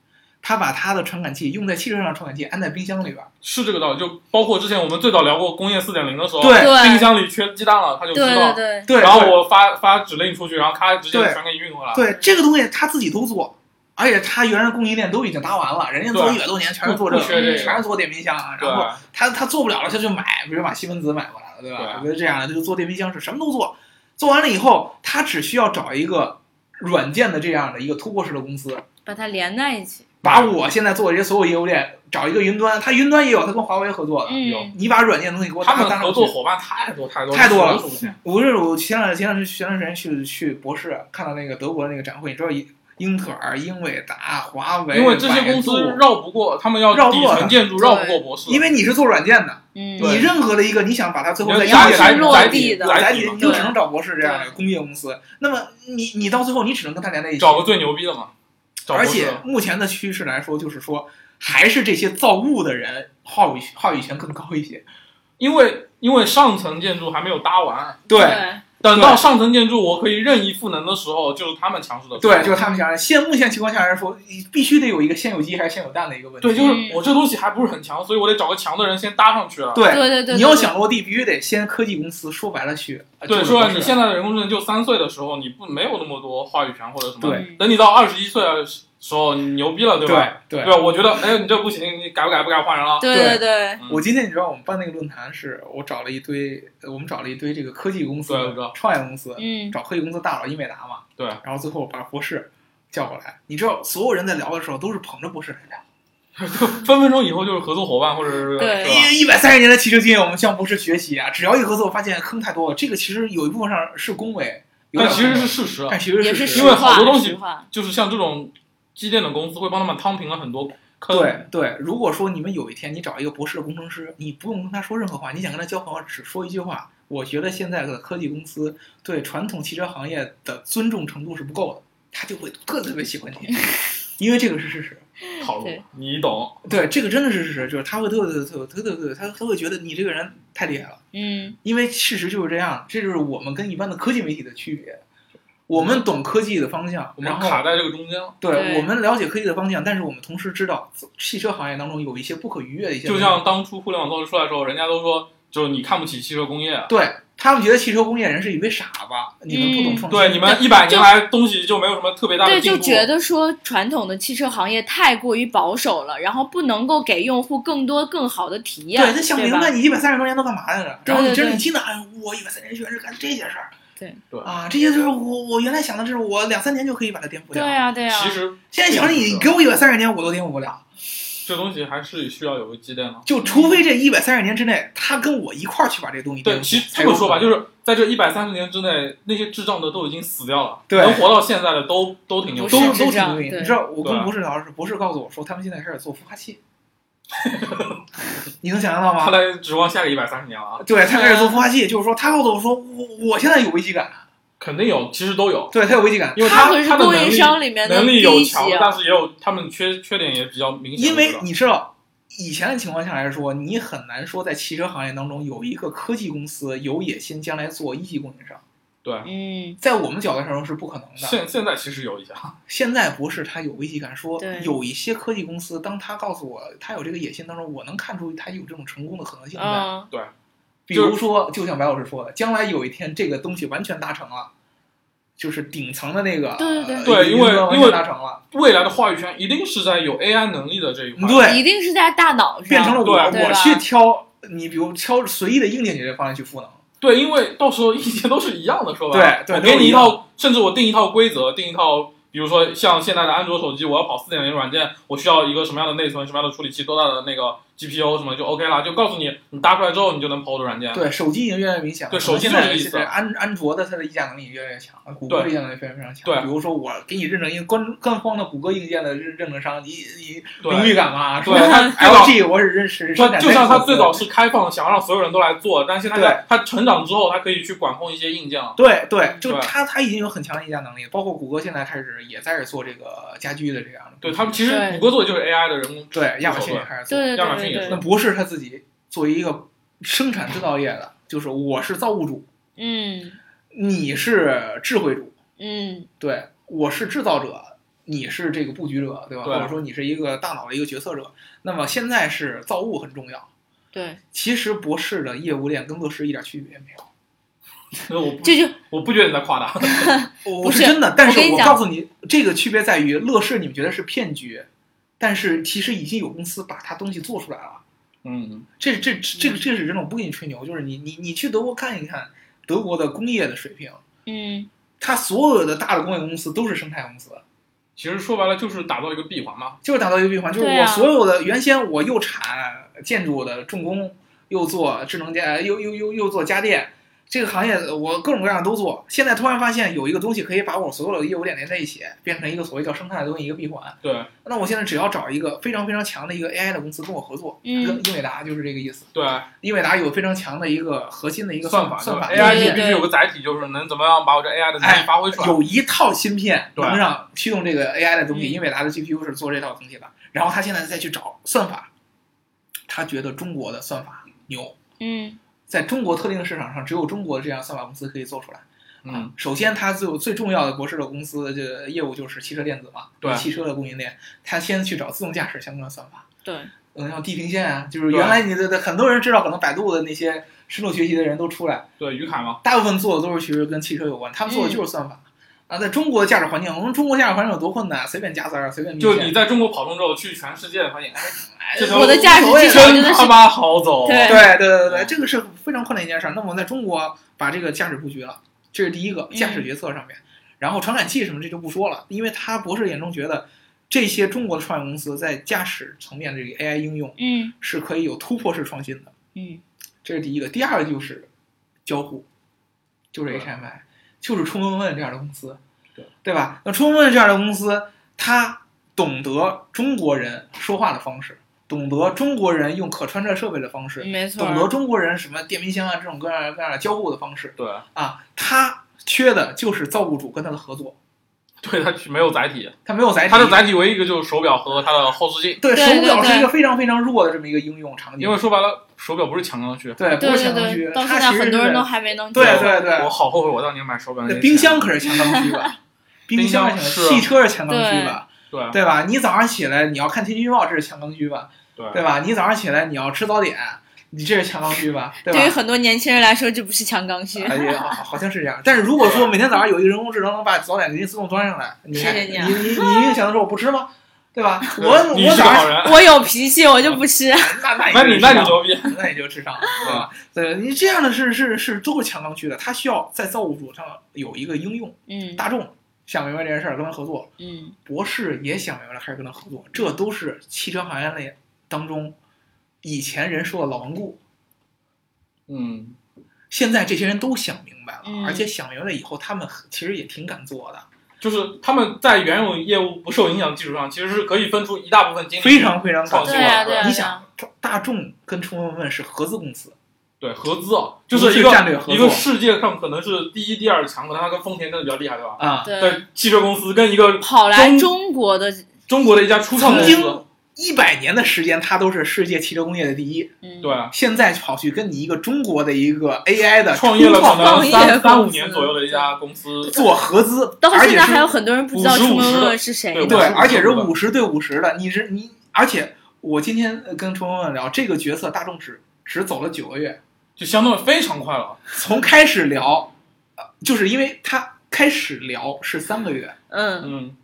[0.46, 6.62] 他把他的传感器用在汽车上的传感器安在冰箱里边儿，是这个道理，就包括之前我们最早聊过工业四点零的时候，对。
[6.62, 11.94] 对冰箱里缺鸡蛋了，他就知道，对对，对，然后我发发指令出去，然后咔直接全给你运过来。
[11.96, 13.58] 对这个东西他自己都做，
[13.96, 16.36] 而且他原来供应链都已经搭完了，人家做对。
[16.36, 17.24] 一百多年全是做这个，
[17.58, 18.58] 全是做电冰箱啊。
[18.60, 21.78] 然后他他做不了了，他就买，比如把西门子买过来了，对吧？
[21.78, 21.88] 对。
[21.88, 23.78] 啊我觉得这样的他就做电冰箱是什么都做，
[24.18, 26.40] 做完了以后，他只需要找一个
[26.80, 37.84] 软件的这样的一个突破式的公司，把它连在一起，把我现在做的这些所有业务链找一个云端，它云端也有，它跟华为合作的，嗯，你把软件东西给我他们合作伙伴太多太多太多了
[38.24, 42.66] 我是我前两前两前段时间去去博士看到那个德国的那个展会，你知道英
[43.00, 55.20] 英特尔、英伟达、华为，因为这些公司绕不过，他们要底绕不过层建筑绕不过博士，因为你是做软件的，嗯，你任何的一个你想把它最后在你硬件上要载载落地的载载体，体嘛你就只能找博士这样的工业公司。
[55.40, 58.28] 那么你你到最后你只能跟他连在一起，找个最牛逼的嘛。
[58.90, 61.10] 而且目前的趋势来说，就是说
[61.40, 64.84] 还是这些造物的人话语话语权更高一些。
[65.38, 68.20] 因为因为上层建筑还没有搭完，对
[68.84, 72.34] 等到上层建筑我可以任意赋能的时候，就是他们强势的时候。
[72.34, 76.46] 对，就是他们强势，现目前情况下来说，你必须得有一个先有鸡还是先有蛋的一个问题。
[76.46, 79.72] 对，就是嗯我这东西还不是很强，所以我得找个强的人先搭上去了。
[79.74, 83.02] 对对对对，你要想落地，必须得先科技公司，说白了去。
[83.20, 87.22] 呃对，说你现在的人工智能就三岁的时候，你不没有那么多话语权或者什么。
[87.22, 88.44] 对等你到二十一岁
[89.04, 90.42] 的时候，你牛逼了，对吧？
[90.48, 90.82] 对对对？
[90.82, 92.98] 我觉得，哎，你这不行，你改不改不改换人了。
[93.02, 98.34] 对对对我今天你知道我们办那个论坛是，我找了一堆，呃我们找了一堆这个科技公司
[98.74, 102.50] 创业公司，嗯找科技公司大佬英伟达嘛，对，然后最后把博士
[102.92, 103.40] 叫过来。
[103.48, 105.78] 你知道，所有人在聊的时候都是捧着博士来聊。
[106.84, 108.90] 分分钟以后就是合作伙伴，或者是对？
[108.90, 111.30] 一一百三十年的汽车经验，我们向博士学习啊！
[111.30, 112.76] 只要一合作，发现坑太多了。
[112.76, 117.38] 这个其实有一部分上是恭维，但其实是事实啊，但其实是事实，因为好多东西
[117.70, 118.50] 就是像这种
[118.94, 121.18] 机电的公司会帮他们趟平了很多坑。
[121.18, 131.82] 对对，如果说你们有一天你找一个博士的工程师，你不用跟他说任何话，你想跟他交朋友，只说一句话，我觉得现在的科技公司对传统汽车行业的尊重程度是不够的，
[132.12, 133.48] 他就会特别特别喜欢你，
[134.20, 134.98] 因为这个是事实。
[135.44, 136.52] 套路，你懂。
[136.68, 145.00] 对，这个真的是事实，就是他会特别特别特别特别特别，他他会觉得你这个人太厉害了，嗯因为事实就是这样，这就是我们跟一般的科技媒体的区别。
[145.74, 148.20] 我们懂科技的方向，我们然后卡在这个中间。
[148.20, 148.78] 了，对对。
[148.78, 162.78] 我们了解科技的方向，但是我们同时知道汽车行业当中有一些不可逾越的一些，就像当初互联网造车出来的时候，人家都说，就是你看不起汽车工业，对他们觉得汽车工业人是一堆傻子，你们不懂创新，对你们一百年来东西就没有什么特别大的对，进步。
[162.78, 174.16] 就觉得说传统的汽车行业太过于保守了，然后不能够给用户更多更好的体验，对他想明白你一百三十多年都干嘛来着，然后你今儿你进来，哎我一百三十年居然是干这些事儿，对。
[174.30, 174.40] 对。
[174.42, 180.82] 啊，这些就是我我原来想的是我两三年就可以把它颠覆掉，对啊对啊，其实现在想着你给我一百三十年我都颠覆不了，
[181.46, 183.16] 这东西还是需要有个积淀的。
[183.26, 192.72] 就除非这一百三十年之内他跟我一块儿去把这东西颠对，覆，其实这么说吧，就是在这一百三十年之内，那些智障的都已经死掉了，对能活到现在的都都挺牛逼。
[192.72, 196.60] 都都挺对，对你知道，我跟博士聊的是，博士告诉我说，他们现在开始做孵化器，
[198.62, 199.38] 你能想象到他吗？
[199.38, 204.10] 来指望下个一百三十年了啊，对他开始做孵化器，就是说他告诉我说，我我现在有危机感，
[204.60, 211.10] 肯定有，其实都有，对他有危机感，因为他他是供应他的能力商里面的能力有强但是也有他们缺缺点也比较明显。
[211.10, 211.96] 因为你知道，
[212.40, 218.58] 以前的情况下来说，你很难说在汽车行业当中有一个科技公司有野心将来做一级供应商，
[219.04, 219.78] 对，嗯。
[219.80, 221.18] 在我们角度上说是不可能的。
[221.18, 222.34] 现现在其实有一些，
[222.68, 224.62] 现在不是他有危机感，说对。
[224.64, 229.66] 有一些科技公司，当他告诉我他有这个野心当中，我能看出他有这种成功的可能性在。
[229.66, 230.08] 嗯
[230.86, 234.52] 比如说，就像白老师说的，将来有一天这个东西完全达成了，
[235.38, 236.96] 就是顶层的那个，对对对。
[236.96, 241.26] 呃对因为因为达成了，未来的话语权一定是在有 AI 能力的这一块。
[241.26, 242.68] 对，一定是在大脑上。
[242.68, 243.46] 变成了我对。
[243.46, 246.70] 我去挑你，比如挑随意的硬件解决方案去赋能，
[247.04, 260.94] 对，因为到时候意见都是一样的，说白了，对对我给你一套，甚至我定一套规则，定一套，比如说像现在的安卓手机，我要跑四点零软件，我需要一个什么样的内存，什么样的处理器，多大的那个 GPU 什么就 OK 了，就告诉你，你搭出来之后，你就能跑我的软件。
[260.94, 262.12] 对，手机已经越来越明显了。
[262.12, 266.24] 对手机现在就是这意思安安卓的它的议价能力越来越强，谷歌的对议价能力非常非常强。
[266.26, 271.42] 对比如说我给你认证一个官官方的谷歌硬件的认认证商，你你荣誉感吗？
[271.42, 278.74] 对它 LG 我是认识它就像它最早是开放，想让所有人都来做，但现在它它成长之后，它可以去管控一些硬件了。
[278.78, 284.12] 对对，就它它已经有很强的议价能力，包括谷歌现在开始也在做这个家居的这样的。
[284.22, 287.20] 对他们其实谷歌做的就是 AI 的人工对亚马逊也开始做。
[287.20, 289.68] 亚马逊那博士他自己作为一个
[290.02, 292.46] 生产制造业的，就是我是造物主，
[292.78, 293.32] 嗯
[293.76, 299.44] 你是智慧主，嗯对，我是制造者，你是这个布局者，对吧？
[299.44, 301.32] 对或者说你是一个大脑的一个决策者。
[301.64, 303.50] 那么现在是造物很重要。
[303.92, 306.86] 对，其实博士的业务链跟乐视一点区别也没
[308.10, 309.72] 有， 我不这就我不觉得你在夸大。
[310.46, 311.14] 我不是是真的。
[311.16, 314.64] 但是我告诉你，这个区别在于乐视你们觉得是骗局，
[315.24, 317.80] 但是其实已经有公司把它东西做出来了。
[318.26, 322.28] 嗯，这这这个这是真的，我不给你吹牛，就是你你你去德国看一看
[322.68, 323.90] 德国的工业的水平，
[324.26, 324.70] 嗯
[325.00, 327.32] 它所有的大的工业公司都是生态公司。
[327.96, 329.78] 其实说白了就是打造一个闭环嘛。
[329.82, 334.14] 就是打造一个闭环，就是我所有的原先我又产建筑的重工，
[334.50, 336.90] 又做智能家，又又又又做家电，
[337.34, 339.04] 这个行业我各种各样都做。
[339.08, 343.92] 现在突然发现有一个东西可以把我所有的业务链连在一起，变成一个所谓叫生态的东西，一个闭环。
[344.04, 349.06] 对那我现在只要找一个非常非常强的一个 AI 的公司跟我合作，嗯跟英伟达就是这个意思。
[349.12, 349.28] 对，
[349.62, 355.48] 英伟达有非常强的一个核心的一个算法法算法 AI 必须有个载体，就是能怎么样把我这 AI 的能力发挥出来。
[355.48, 360.06] 有一套芯片对能让驱动这个 AI 的东西，嗯英伟达的 GPU 是做这套东西的。
[360.34, 361.90] 然后他现在再去找算法，
[362.88, 365.40] 他觉得中国的算法牛，嗯
[365.74, 368.60] 在中国特定的市场上，只有中国这样算法公司可以做出来。
[369.06, 376.26] 嗯，首先，它最最重要的博士的公司这个业务就是汽车电子嘛，对汽车的供应链，他先去找自动驾驶相关的算法。
[376.44, 376.54] 对，
[376.94, 385.20] 嗯，像地平线啊，就是原来你的的很多人知道，可能百度的那些深度学习的人都出来，对，于凯嘛，大部分做的都是其实跟汽车有关，他们做的就是算法。
[385.74, 388.08] 啊，在中国的驾驶环境，我们中国驾驶环境有多困难？
[388.08, 394.06] 随便加塞儿，随便就你在中国跑通之后，去全世界发现，哎，这条我的驾驶无所谓技巧真的他妈好走。
[394.08, 396.34] 对对对对对，这个是非常困难一件事儿。
[396.36, 398.40] 那么我们在中国把这个驾驶布局了，
[398.72, 400.16] 这是第一个嗯驾驶决策上面。
[400.60, 403.48] 然后传感器什么这就不说了，因为他博士眼中觉得
[403.90, 409.60] 这些中国的创业公司在驾驶层面的这个 AI 应用嗯是可以有突破式创新的，嗯
[410.04, 410.48] 这是第一个。
[410.48, 411.28] 第二个就是
[411.84, 412.24] 交互，
[413.12, 413.80] 就是 HMI，
[414.24, 415.58] 就是冲锋问这样的公司，
[415.94, 416.62] 对对吧？
[416.64, 417.84] 那冲锋问这样的公司，
[418.16, 418.62] 他
[418.96, 430.96] 懂得中国人说话的方式，懂得中国人用可穿戴设备的方式，没错懂得中国人什么电冰箱啊这种各样各样的交互的方式对啊，他缺的就是造物主跟他的合作。
[431.72, 435.58] 对，它没有载体，它没有载体，它的载体唯一一个就是手表和它的后视镜。
[435.62, 439.94] 对对手表是一个非常非常弱的这么一个应用场景，因为说白了，手表不是强刚需。
[439.94, 445.78] 对不对对是强刚需对，，到它其实现在很多人都还没能对对对我好后悔我当年买手表那冰箱可是强刚需吧？
[446.28, 448.28] 冰箱是是汽车是强刚需吧？
[448.52, 449.06] 对对吧？
[449.08, 451.48] 你早上起来你要看天气预报，这是强刚需吧？
[451.76, 452.20] 对对吧？
[452.26, 453.58] 你早上起来你要吃早点，
[454.16, 455.14] 你这是强刚需吧？
[455.24, 455.40] 对吧？
[455.40, 457.44] 对于很多年轻人来说，这不是强刚需。
[457.44, 458.62] 哎呀， 好好像是这样。
[458.64, 463.90] 但是如果说每天早上有一个人工智能能把早点给你自动端上来，你谢谢你啊你你你一定想着说我不吃吗？
[464.34, 464.60] 对吧？
[464.82, 467.30] 我我早上我有脾气，我就不吃。
[467.62, 468.76] 那那那你那你牛逼。
[468.98, 469.56] 那你就智商，
[469.86, 470.10] 对吧？
[470.34, 474.92] 对你这样的是是是都是强刚需的，它需要在造物主上有一个应用。
[475.08, 475.68] 嗯大众
[476.08, 479.64] 想明白这件事儿，跟他合作；嗯博士也想明白了，开始跟他合作。
[479.72, 481.36] 这都是汽车行业内
[481.68, 482.12] 当中
[482.84, 484.20] 以前人说的老顽固，
[485.48, 485.88] 嗯，
[486.50, 488.26] 现在这些人都想明白了，嗯。
[488.26, 490.80] 而且想明白了以后，他们其实也挺敢做的，
[491.20, 496.20] 就是他们在原有业务不受影响的基础上，其实是可以分出一大部分精力非常非常敢做。
[496.20, 497.24] 创新对啊对啊你想，
[497.60, 499.74] 大众跟冲锋问是合资公司，
[500.20, 505.38] 对合资啊，就是一个战略合作一个世界上可能是第一、第二强，可能它跟丰田真的比较厉害，对吧？
[505.40, 508.54] 啊，对，对，汽车公司跟一个跑来中中国的，
[508.88, 510.23] 中国的一家初创公司，经
[510.56, 513.30] 一百年的时间，它都是世界汽车工业的第一。
[513.42, 523.20] 嗯，对，现在跑去跟你一个中国的一个 AI 的创业了可能三三五年左右的一家公司， 做合资， 到而且是现在还有很多人不知道50出门问50问是谁对。
[523.20, 524.76] 而且是50五十对五十的。
[524.78, 530.02] 你是你，而且我今天呃跟冲锋问聊这个角色，大众只只走了九个月，
[530.36, 531.58] 就相当于非常快了。
[531.66, 532.94] 从开始聊，
[533.36, 537.16] 呃就是因为他开始聊是三个月，嗯，嗯，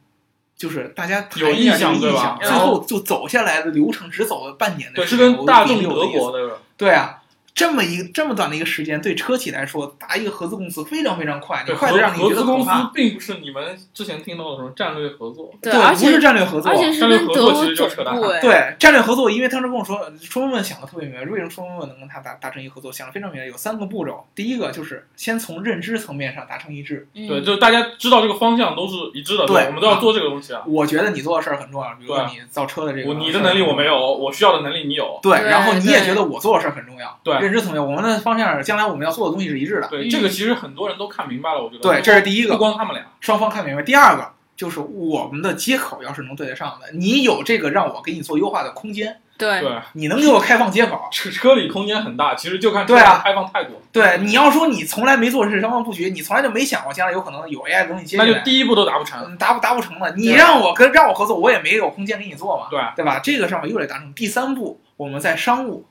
[0.59, 7.18] 就是大家有一下意向对吧这个意向，嗯最后就走下来的流程只走了半年的对，时间，是跟大众德国的，对啊。
[7.59, 12.69] 这么一这么短的一个时间，对车企来说，打一个合资公司非常非常快，你快的让你觉得合资公司。
[12.93, 24.25] 并不是你们之前听到的什么战略合作，对，而不是战略合作，而且是战略跟德国合作其实就总扯淡对战略合作，因为当时跟我说，冲锋问想的特别明白，为什么冲锋问能跟他达达成一个合作，想的非常明白，有三个步骤。
[24.33, 30.63] 第一个就是先从认知层面上达成一致，嗯对，就是大家知道这个方向都是一致的，对我们都要做这个东西啊。
[30.65, 33.89] 我觉得你做的事儿很重要，比如说你造车的这个，你的能力我没。
[33.89, 35.19] 有，我需要的能力你有。
[35.19, 41.81] 对，然后你也觉得我做的事儿很重要，对认知层面，我们的方向将来我们要做的东西是一致的，对，嗯这个其实很多人都看明白了，我觉得。
[41.81, 43.03] 对，这是第一个不，光他们俩。
[43.19, 43.81] 双方看明白。
[43.81, 53.81] 第二个就是我们的接口要是能对得上的，你有这个让我给你做优化的空间，对对，你能给我开放接口，车车里空间很大，其实就看车对啊开放态度。
[53.91, 59.19] 对，你要说你从来没做这双方布局，你从来就没想过将来有可能有 AI 的东西接进来，那就第一步都达不成。
[59.25, 60.13] 嗯达不达不成了。
[60.17, 63.19] 你让我跟让我合作，我也没有空间给你做嘛，对对吧？
[63.23, 64.13] 这个上面又得达成。
[64.13, 65.85] 第三步，我们在商务，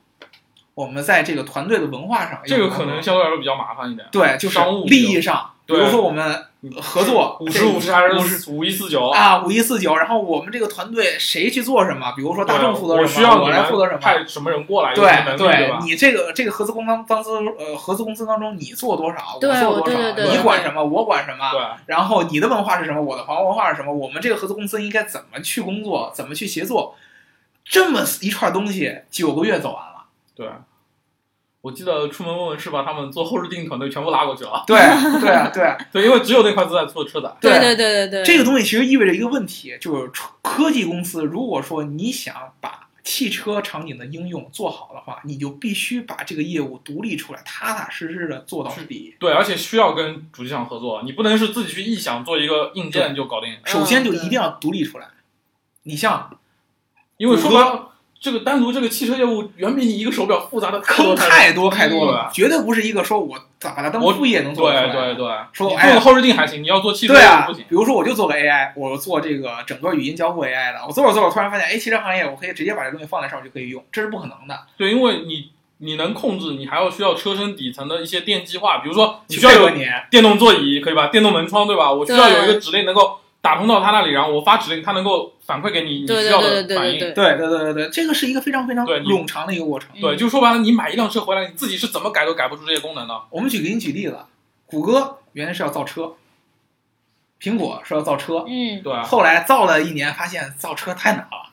[0.79, 4.07] 我们在这个团队的文化上，这个可能相对来说比较麻烦一点。
[4.13, 6.45] 对，就是商务利益上，比如说我们
[6.81, 9.09] 合作五十五十还是五是五一四九？
[9.09, 12.13] 啊，五一四九，然后我们这个团队谁去做什么？
[12.15, 13.97] 比如说大众负责我什么，我需要你来负责什么？
[13.97, 15.03] 派什么人过来，对
[15.35, 15.69] 对？
[15.81, 26.95] 你这个这个合资公当当资呃合资公司当中，你做多少，我做多少，你管什么，我管什么，对，然后你的文化是什么，我的行文化是什么，我们这个合资公司应该怎么去工作，怎么去协作，
[27.65, 30.05] 这么一串东西，九个月走完了。
[30.33, 30.47] 对。
[31.61, 34.63] 我记得出门问问是把他们做后视镜团队全部拉过去了。
[34.65, 34.77] 对
[35.19, 37.29] 对啊对啊，对，因为只有那块资在做车载。
[37.41, 49.15] 对对对对对对，这个东西其实意味着一个问题，就是科科技公司如果说你想把汽车场景的应用做好的话，你就必须把这个业务独立出来，踏踏实实的做到底。
[49.19, 55.07] 对，而且需要跟主机厂合作，你不能是自己去臆想做一个硬件就搞定，首先就一定要独立出来。
[55.83, 56.37] 你像
[57.17, 57.89] 因为说白了，
[58.19, 64.93] 这个单独这个汽车业务远比你一个手表复杂的坑太多多太多了，绝对不是一个说我咋把它当我副业能做得出来。
[64.93, 67.63] 对对对，说做个后视镜还行，你要做汽车对啊不行，。
[67.69, 74.59] 比如说我就做个 AI，我做这个整个语音交互 AI 的，我做着做着突然发现，哎，汽车行业我可以直接把这东西放在上面就可以用，这是不可能的。
[74.77, 79.69] 对，因为你你能控制，你还要需要车身底层的一些电机化，比如说你需要有
[80.11, 81.07] 电动座椅，可以吧？
[81.07, 81.89] 电动门窗，对吧？
[81.89, 86.99] 我需要有一个指令能够打通到他那里，然后我发指令，他能够反馈给你你需要的反应。
[86.99, 89.89] 对对对对对对，这个是一个非常非常对冗长的一个过程。
[90.01, 93.21] 对，就说白了，你买一辆车回来，你自己是怎么改都改不出这些功能的。
[93.29, 94.19] 我们举给你举例子，
[94.65, 96.13] 谷歌原来是要造车，
[97.41, 101.49] 苹果是要造车，嗯，对，后来造了一年，发现造车太难了，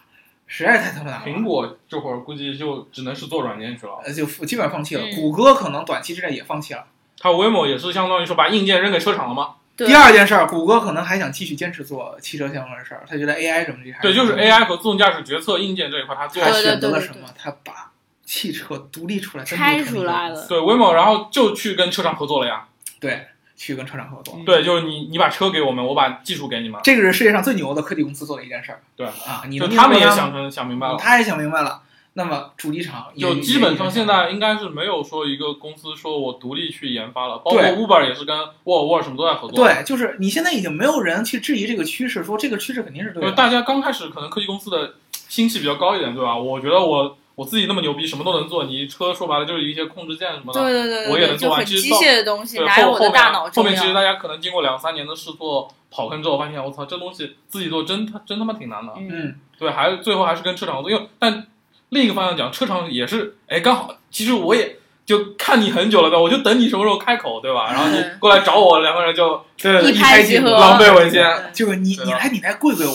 [0.49, 1.27] 实在是太他妈难了。
[1.27, 3.93] 苹果这会儿估计就只能是做软件去了。
[4.05, 6.85] 呃就基本上放弃了，嗯谷歌可能短期之内也放弃了。
[7.19, 9.55] 它 Waymo 也是相当于说把硬件扔给车厂了吗？
[9.77, 14.01] 对第二件事儿，谷歌可能还想继续坚持做汽车相关的事儿，他觉得 AI 这么厉害。
[14.01, 17.29] 对，就是 AI 和自动驾驶决策硬件这一块，他做他选择了什么？
[17.37, 17.93] 他把
[18.25, 20.47] 汽车独立出来，拆出来了。
[20.49, 22.67] 对 Waymo，然后就去跟车厂合作了呀。
[22.99, 24.35] 对，去跟车厂合作。
[24.39, 28.81] 嗯对，就是你你把车给我们，我把技术给你们，这个是世界上最牛的科技公司做的一件事儿。
[28.97, 30.97] 对啊，你就他们也想成想明白了。
[30.99, 31.83] 他也想明白了。
[32.19, 34.07] 那么主机厂也就基本上现。
[34.07, 39.67] 在应该是没有说一个公司说我独立去研发了，包括对 Uber 也是跟沃尔沃什么都在合作。
[39.67, 43.23] 对，，就是你现在已经没有人去质疑这个趋势，说这个趋势肯定是对的。
[43.23, 46.39] 就是大家刚开始可能科技公司的心气比较高一点，对吧？
[46.39, 50.61] 我觉得我我自己那么牛逼，什么都能做，你车说白了就是一些控制键什么的。
[50.61, 53.93] 对对对我也能做完很机其实到械的东西，对，哪有我的后后面大脑重后面其实？
[53.93, 58.93] 大家可能经过两三年的试做跑坑之后，发现我操，这东西自己做真他真他妈挺难的。
[58.97, 61.47] 嗯，嗯，对，还最后还是跟车厂合作，因为但
[61.91, 66.23] 另一个方向讲，车厂也是，哎，刚好，其实我也就看你很久了，对吧？
[66.23, 67.73] 我就等你什么时候开口，对吧？
[67.73, 72.95] 然后你过来找我，两个人就对一拍即合，狼狈为奸就是你你来你来跪跪我，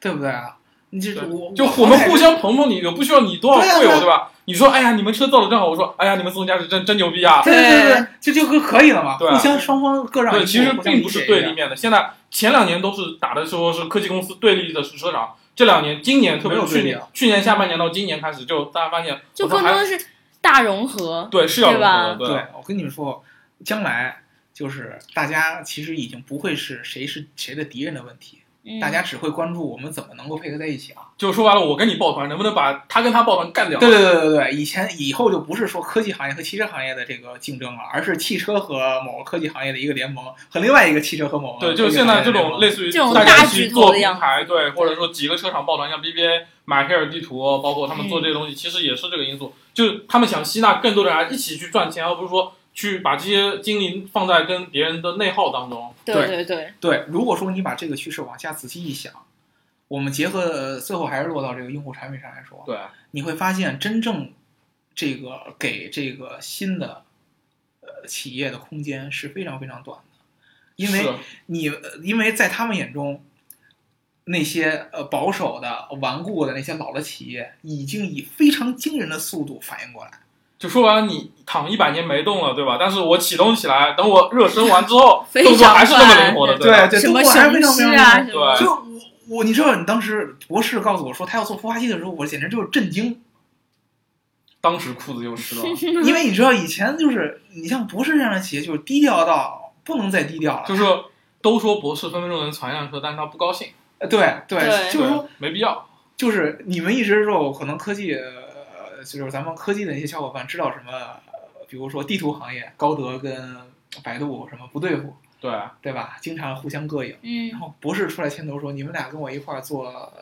[0.00, 0.54] 对不对啊？
[0.90, 4.30] 你这对我就我们互相捧捧你，也不需要你多少跪我，对吧？
[4.46, 7.42] 你说，哎呀，你们车造的真好，我说，哎呀，你们自动驾驶真真牛逼啊！
[7.44, 11.76] 对对对这，就就可可以了嘛，对啊互相双方各让一对，其实并不是对立面的。
[11.76, 20.06] 现在前两年都是打的时候是科技公司对立的是车厂，这两年今年特别是去年没有对立啊去年下半年到今年开始，就大家发现，就更多的是
[20.40, 21.26] 大融合。
[21.32, 21.80] 对是要融
[22.16, 23.24] 合对我跟你们说，
[23.64, 24.22] 将来
[24.54, 31.07] 就是大家其实已经不会是谁是谁的敌人的问题，嗯大家只会关注我们怎么能够配合在一起啊。
[31.18, 33.80] 就说白了，我跟你抱团，能不能把他跟他抱团干掉？
[33.80, 55.92] 对对对对对，以前以后就不是说科技行业和汽车行业的这个竞争了，而是汽车和某个科技行业的一个联盟和另外一个汽车和某个对，就是现在这种类似于大家一起做平台，对，或者说几个车厂抱团，像 BBA 买黑尔地图，包括他们做这些东西，其实也是这个因素，就是他们想吸纳更多的人一起去赚钱，而不是说去把这些精力放在跟别人的内耗当中。
[56.04, 59.12] 对对对对，对，如果说你把这个趋势往下仔细一想，
[59.88, 62.78] 我们结合呃最后还是落到这个用户产品上来说，对，
[63.10, 64.32] 你会发现真正
[64.94, 67.02] 这个给这个新的
[67.80, 70.24] 呃企业的空间是非常非常短的，
[70.76, 71.14] 因为
[71.46, 73.22] 你呃因为在他们眼中，
[74.24, 80.10] 那些呃保守的、顽固的那些老的企业，已经以非常惊人的速度反应过来。
[80.58, 82.76] 就说完了，你躺一百年没动了，对吧？
[82.78, 86.88] 但是我启动起来，等我热身完之后， 动作还是那么灵活的，对？
[86.88, 88.84] 对，什么动作还是非常非常啊对就
[89.28, 93.20] 我我你知道，你当时博士告诉我说他要做孵化器的时候，我简直就是震惊，
[94.60, 95.62] 当时裤子就湿了。
[96.04, 100.66] 因为你知道以前就是你像博士这样的企业，就是低调到不能再低调了。
[100.66, 100.82] 就是
[101.40, 103.68] 都说博士分分钟能传上车，但是他不高兴，
[103.98, 104.18] 呃对
[104.48, 105.86] 对，对就是说没必要。
[106.16, 113.56] 就是你们一直说可能科技，呃，就是咱们科技的一些小伙伴知道什么，呃比如说地图行业，高德跟
[114.02, 116.16] 百度什么不对付，对，对吧？
[116.20, 117.16] 经常互相膈应。
[117.22, 120.12] 嗯然后博士出来牵头说：“你们俩跟我一块儿做、呃、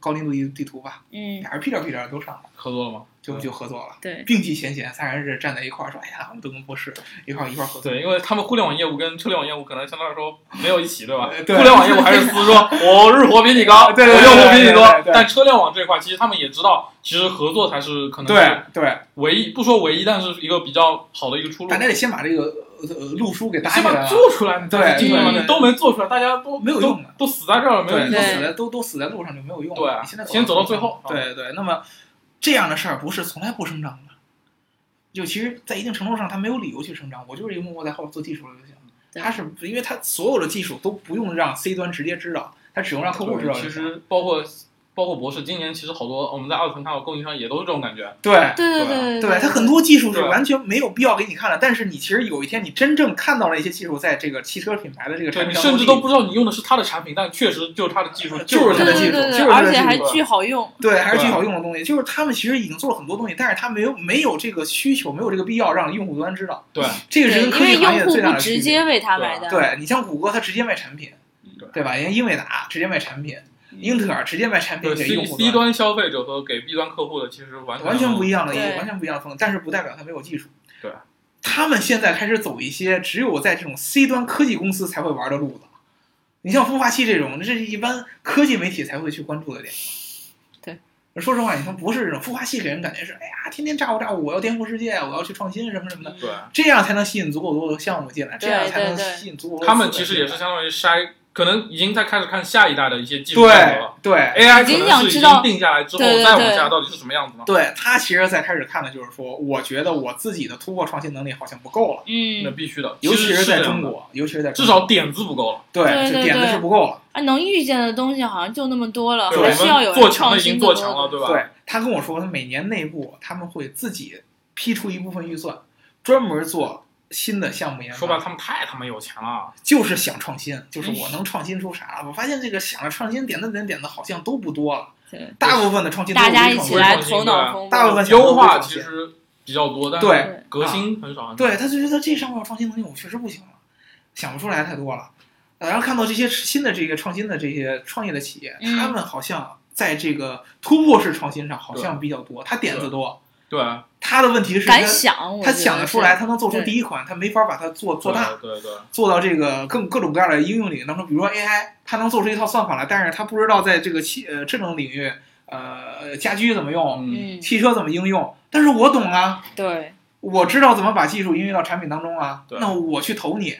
[0.00, 3.02] 高精度地地图吧。”嗯，俩人屁颠屁颠都上了，合作了吗？
[3.22, 3.96] 就就合作了。
[4.00, 6.92] 对，并际闲闲，仨人是站在一块儿说：“哎呀，我们都跟博士
[7.24, 11.28] 一块儿一块儿合作。”对，因为他们互联网业务跟车联网业务可能相对来说没有一起，对吧？
[11.30, 15.12] 呃对互联网业务还是私说，我日活比你高， 对对对我用户比你多对对对。
[15.14, 21.70] 但车联网这块，其实他们也知道，其实合作才是可能对是对，唯一，不说唯一，但是一个比较好的一个出路。
[21.70, 22.52] 大家得先把这个
[22.88, 24.08] 呃路书给搭先把起来了。
[24.08, 30.00] 做出来，你对对都没做出来，大家都都没有用的都死在这儿了，没有对，都死在都都死在路上就没有用了。
[30.02, 31.52] 对现在先走到最后对对对。
[31.54, 31.82] 那么
[32.40, 34.14] 这样的事儿不是从来不生长的，
[35.12, 37.24] 就其实，在一定程度上，它没有理由去生长。
[37.28, 38.74] 我就是一个默默在后边做技术的就行。
[39.12, 43.52] 对它是因为它所有的技术都不用让 C 端直接知道，它只用让客户知道。
[43.52, 44.42] 其实包括
[44.94, 48.14] 包括博士，今年其实好多我们在二层看到供应商也都是这种感觉。
[48.20, 60.70] 对对对对它很多技术是完全没有必要给你看的，但是你其实有一天你真正看到了一些技术在这个汽车品牌的这个产品上甚至都不知道你用的是它的产品，但确实就是它的技术，就是它的技术对对对对，就是而且还巨好用。
[60.80, 61.82] 对，还是巨好用的东西。
[61.82, 66.64] 就是他们其实已经做了很多东西，但是他没有没有这个需求，没有这个必要让用户端知道。
[66.72, 68.58] 对这个是科技行业最大的区别。
[68.58, 69.50] 直接为他买单。
[69.50, 71.10] 对你像谷歌，它直接卖产品，
[71.58, 71.94] 对对吧？
[71.94, 75.72] 人家英伟达直接卖产品，嗯英特尔直接卖产品给用户 C 端。
[75.72, 80.48] 消费者和给 B 端客户的其实完全完全不一样的，也完全不一样的风格，但是不代表它没有技术。
[80.80, 80.90] 对，
[81.40, 85.64] 他们现在开始走一些只有在这种 C 端科技公司才会玩的路子。
[86.42, 89.72] 你像孵化器这种，这是一般科技媒体才会去关注的点。
[90.60, 90.76] 对，
[91.20, 103.94] 说实话，你像博士这种孵化器，给人感觉是，哎呀，天天炸呼炸呼，我要颠覆世界，我要去创新什么什么的，对，这样才能吸引足够多的项目进来，这样才能吸引足够多的他们其实也是相当于筛，可能已经在开始看下一代的一些技术了。
[104.02, 107.44] 对 AI 已经可能是已想知道经定下来之后，再往下到底是什么样子呢？
[107.46, 115.62] 对，他其实在开始看的就是说，我觉得我自己的突破创新能力好像不够了，嗯，那必须的，尤其是在中国，尤其是在中至少点子不够了。
[115.72, 115.84] 对，
[116.22, 117.00] 点子是不够了。
[117.12, 121.28] 啊，能预见的东西好像就那么多了，对还是要有做强的已经新做强了，对吧？
[121.28, 124.20] 对他跟我说，他每年内部他们会自己
[124.54, 125.56] 批出一部分预算，
[126.02, 127.98] 专门做新的项目研发。
[127.98, 129.52] 说白了，他们太他妈有钱了。
[129.62, 132.02] 就是想创新，就是我能创新出啥？
[132.06, 137.68] 我发现这个想着创新点子点点的好像都不多了，对大部分的创新都大是创新家一起来创新头脑风暴。
[137.68, 139.12] 大部分优化其实
[139.44, 141.34] 比较多，但对是革新很少。
[141.34, 143.48] 对，他就觉得这上面有创新能力，我确实不行了，
[144.14, 145.10] 想不出来太多了。
[145.58, 153.62] 呃然后看到这些新的这个创新的这些创业的企业，嗯他们好像在这个突破式创新上好像比较多，他点子多，对
[154.00, 160.84] 他的问题是敢他想，他想得出来，他能做出第一款，他没法把它做做大，对对对，做到这个更各种各样的应用领域。
[160.86, 165.12] 当中，比如说 AI，他能做出一套算法来，但是他不知道在这个汽呃智能领域，
[165.44, 167.06] 呃家居怎么用，
[167.42, 172.58] 汽车怎么应用，但是我懂啊，对，我知道怎么把技术应用到产品当中啊，对。
[172.58, 173.58] 那我去投你，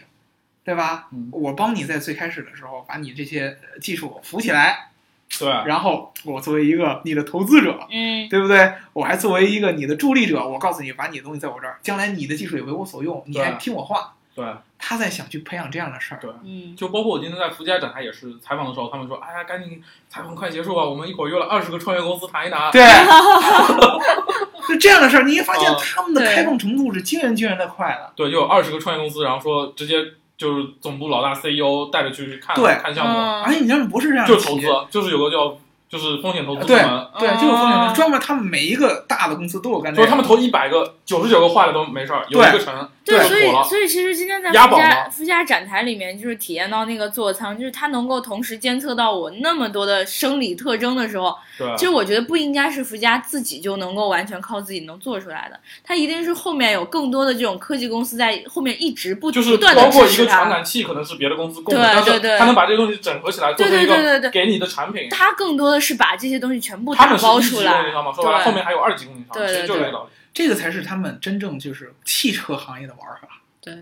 [0.64, 1.08] 对吧？
[1.12, 1.28] 嗯。
[1.30, 4.91] 我帮你在最开始的时候把你这些呃技术扶起来，
[5.38, 8.72] 对，然后我作为一个你的投资者，嗯，对不对？
[8.92, 14.14] 我还作为一个你的助力者，我告诉你，把你的东西在我这儿，将来你的技术也为我所用，你还听我话。
[14.34, 14.42] 对，
[14.78, 22.70] 他在想去培养这样的事儿，对嗯，就包括我今天在福佳展，台也是采访的时候，他们说，哎呀，赶紧采访快结束吧，我们一会儿约了二十个创业公司谈一谈。
[22.72, 22.82] 对，
[24.68, 28.10] 就这样的事儿，你也发现哦他们的开放程度是惊人惊人的快的。
[28.16, 29.96] 对，就有二十个创业公司，然后说直接
[30.42, 33.42] 就是总部老大 CEO 带着去看看项目，嗯。
[33.44, 35.56] 而且你像不是这样就投资就是有个叫
[35.92, 40.06] 就是风险投资部对门，对，就是风险投资，专门他们每一个大的公司都有干这个。
[40.06, 43.42] 说他们投一百个，九十九个坏了都没事儿，有一个成，对，所以。
[43.68, 60.48] 所以其实今天在押宝富家吗富家展台里面，就是体验到那个座舱，就是它能够同时监测到我那么多的生理特征的时候，对，其实我觉得不应该是福家自己就能够完全靠自己能做出来的，它一定是后面有更多的这种科技公司在后面一直不就是不断的包括一个传。
[60.48, 65.08] 感器，可能是别的公司供的，对对对是他能把这个东西整合起来，做对对对对对个给你的产品。
[65.10, 70.10] 它更多的是把这些东西全部打包出来对后面还有二级供应商，对就是这对个道理。
[70.32, 73.42] 这个才是他们真正就是汽车行业的玩法。
[73.60, 73.74] 对，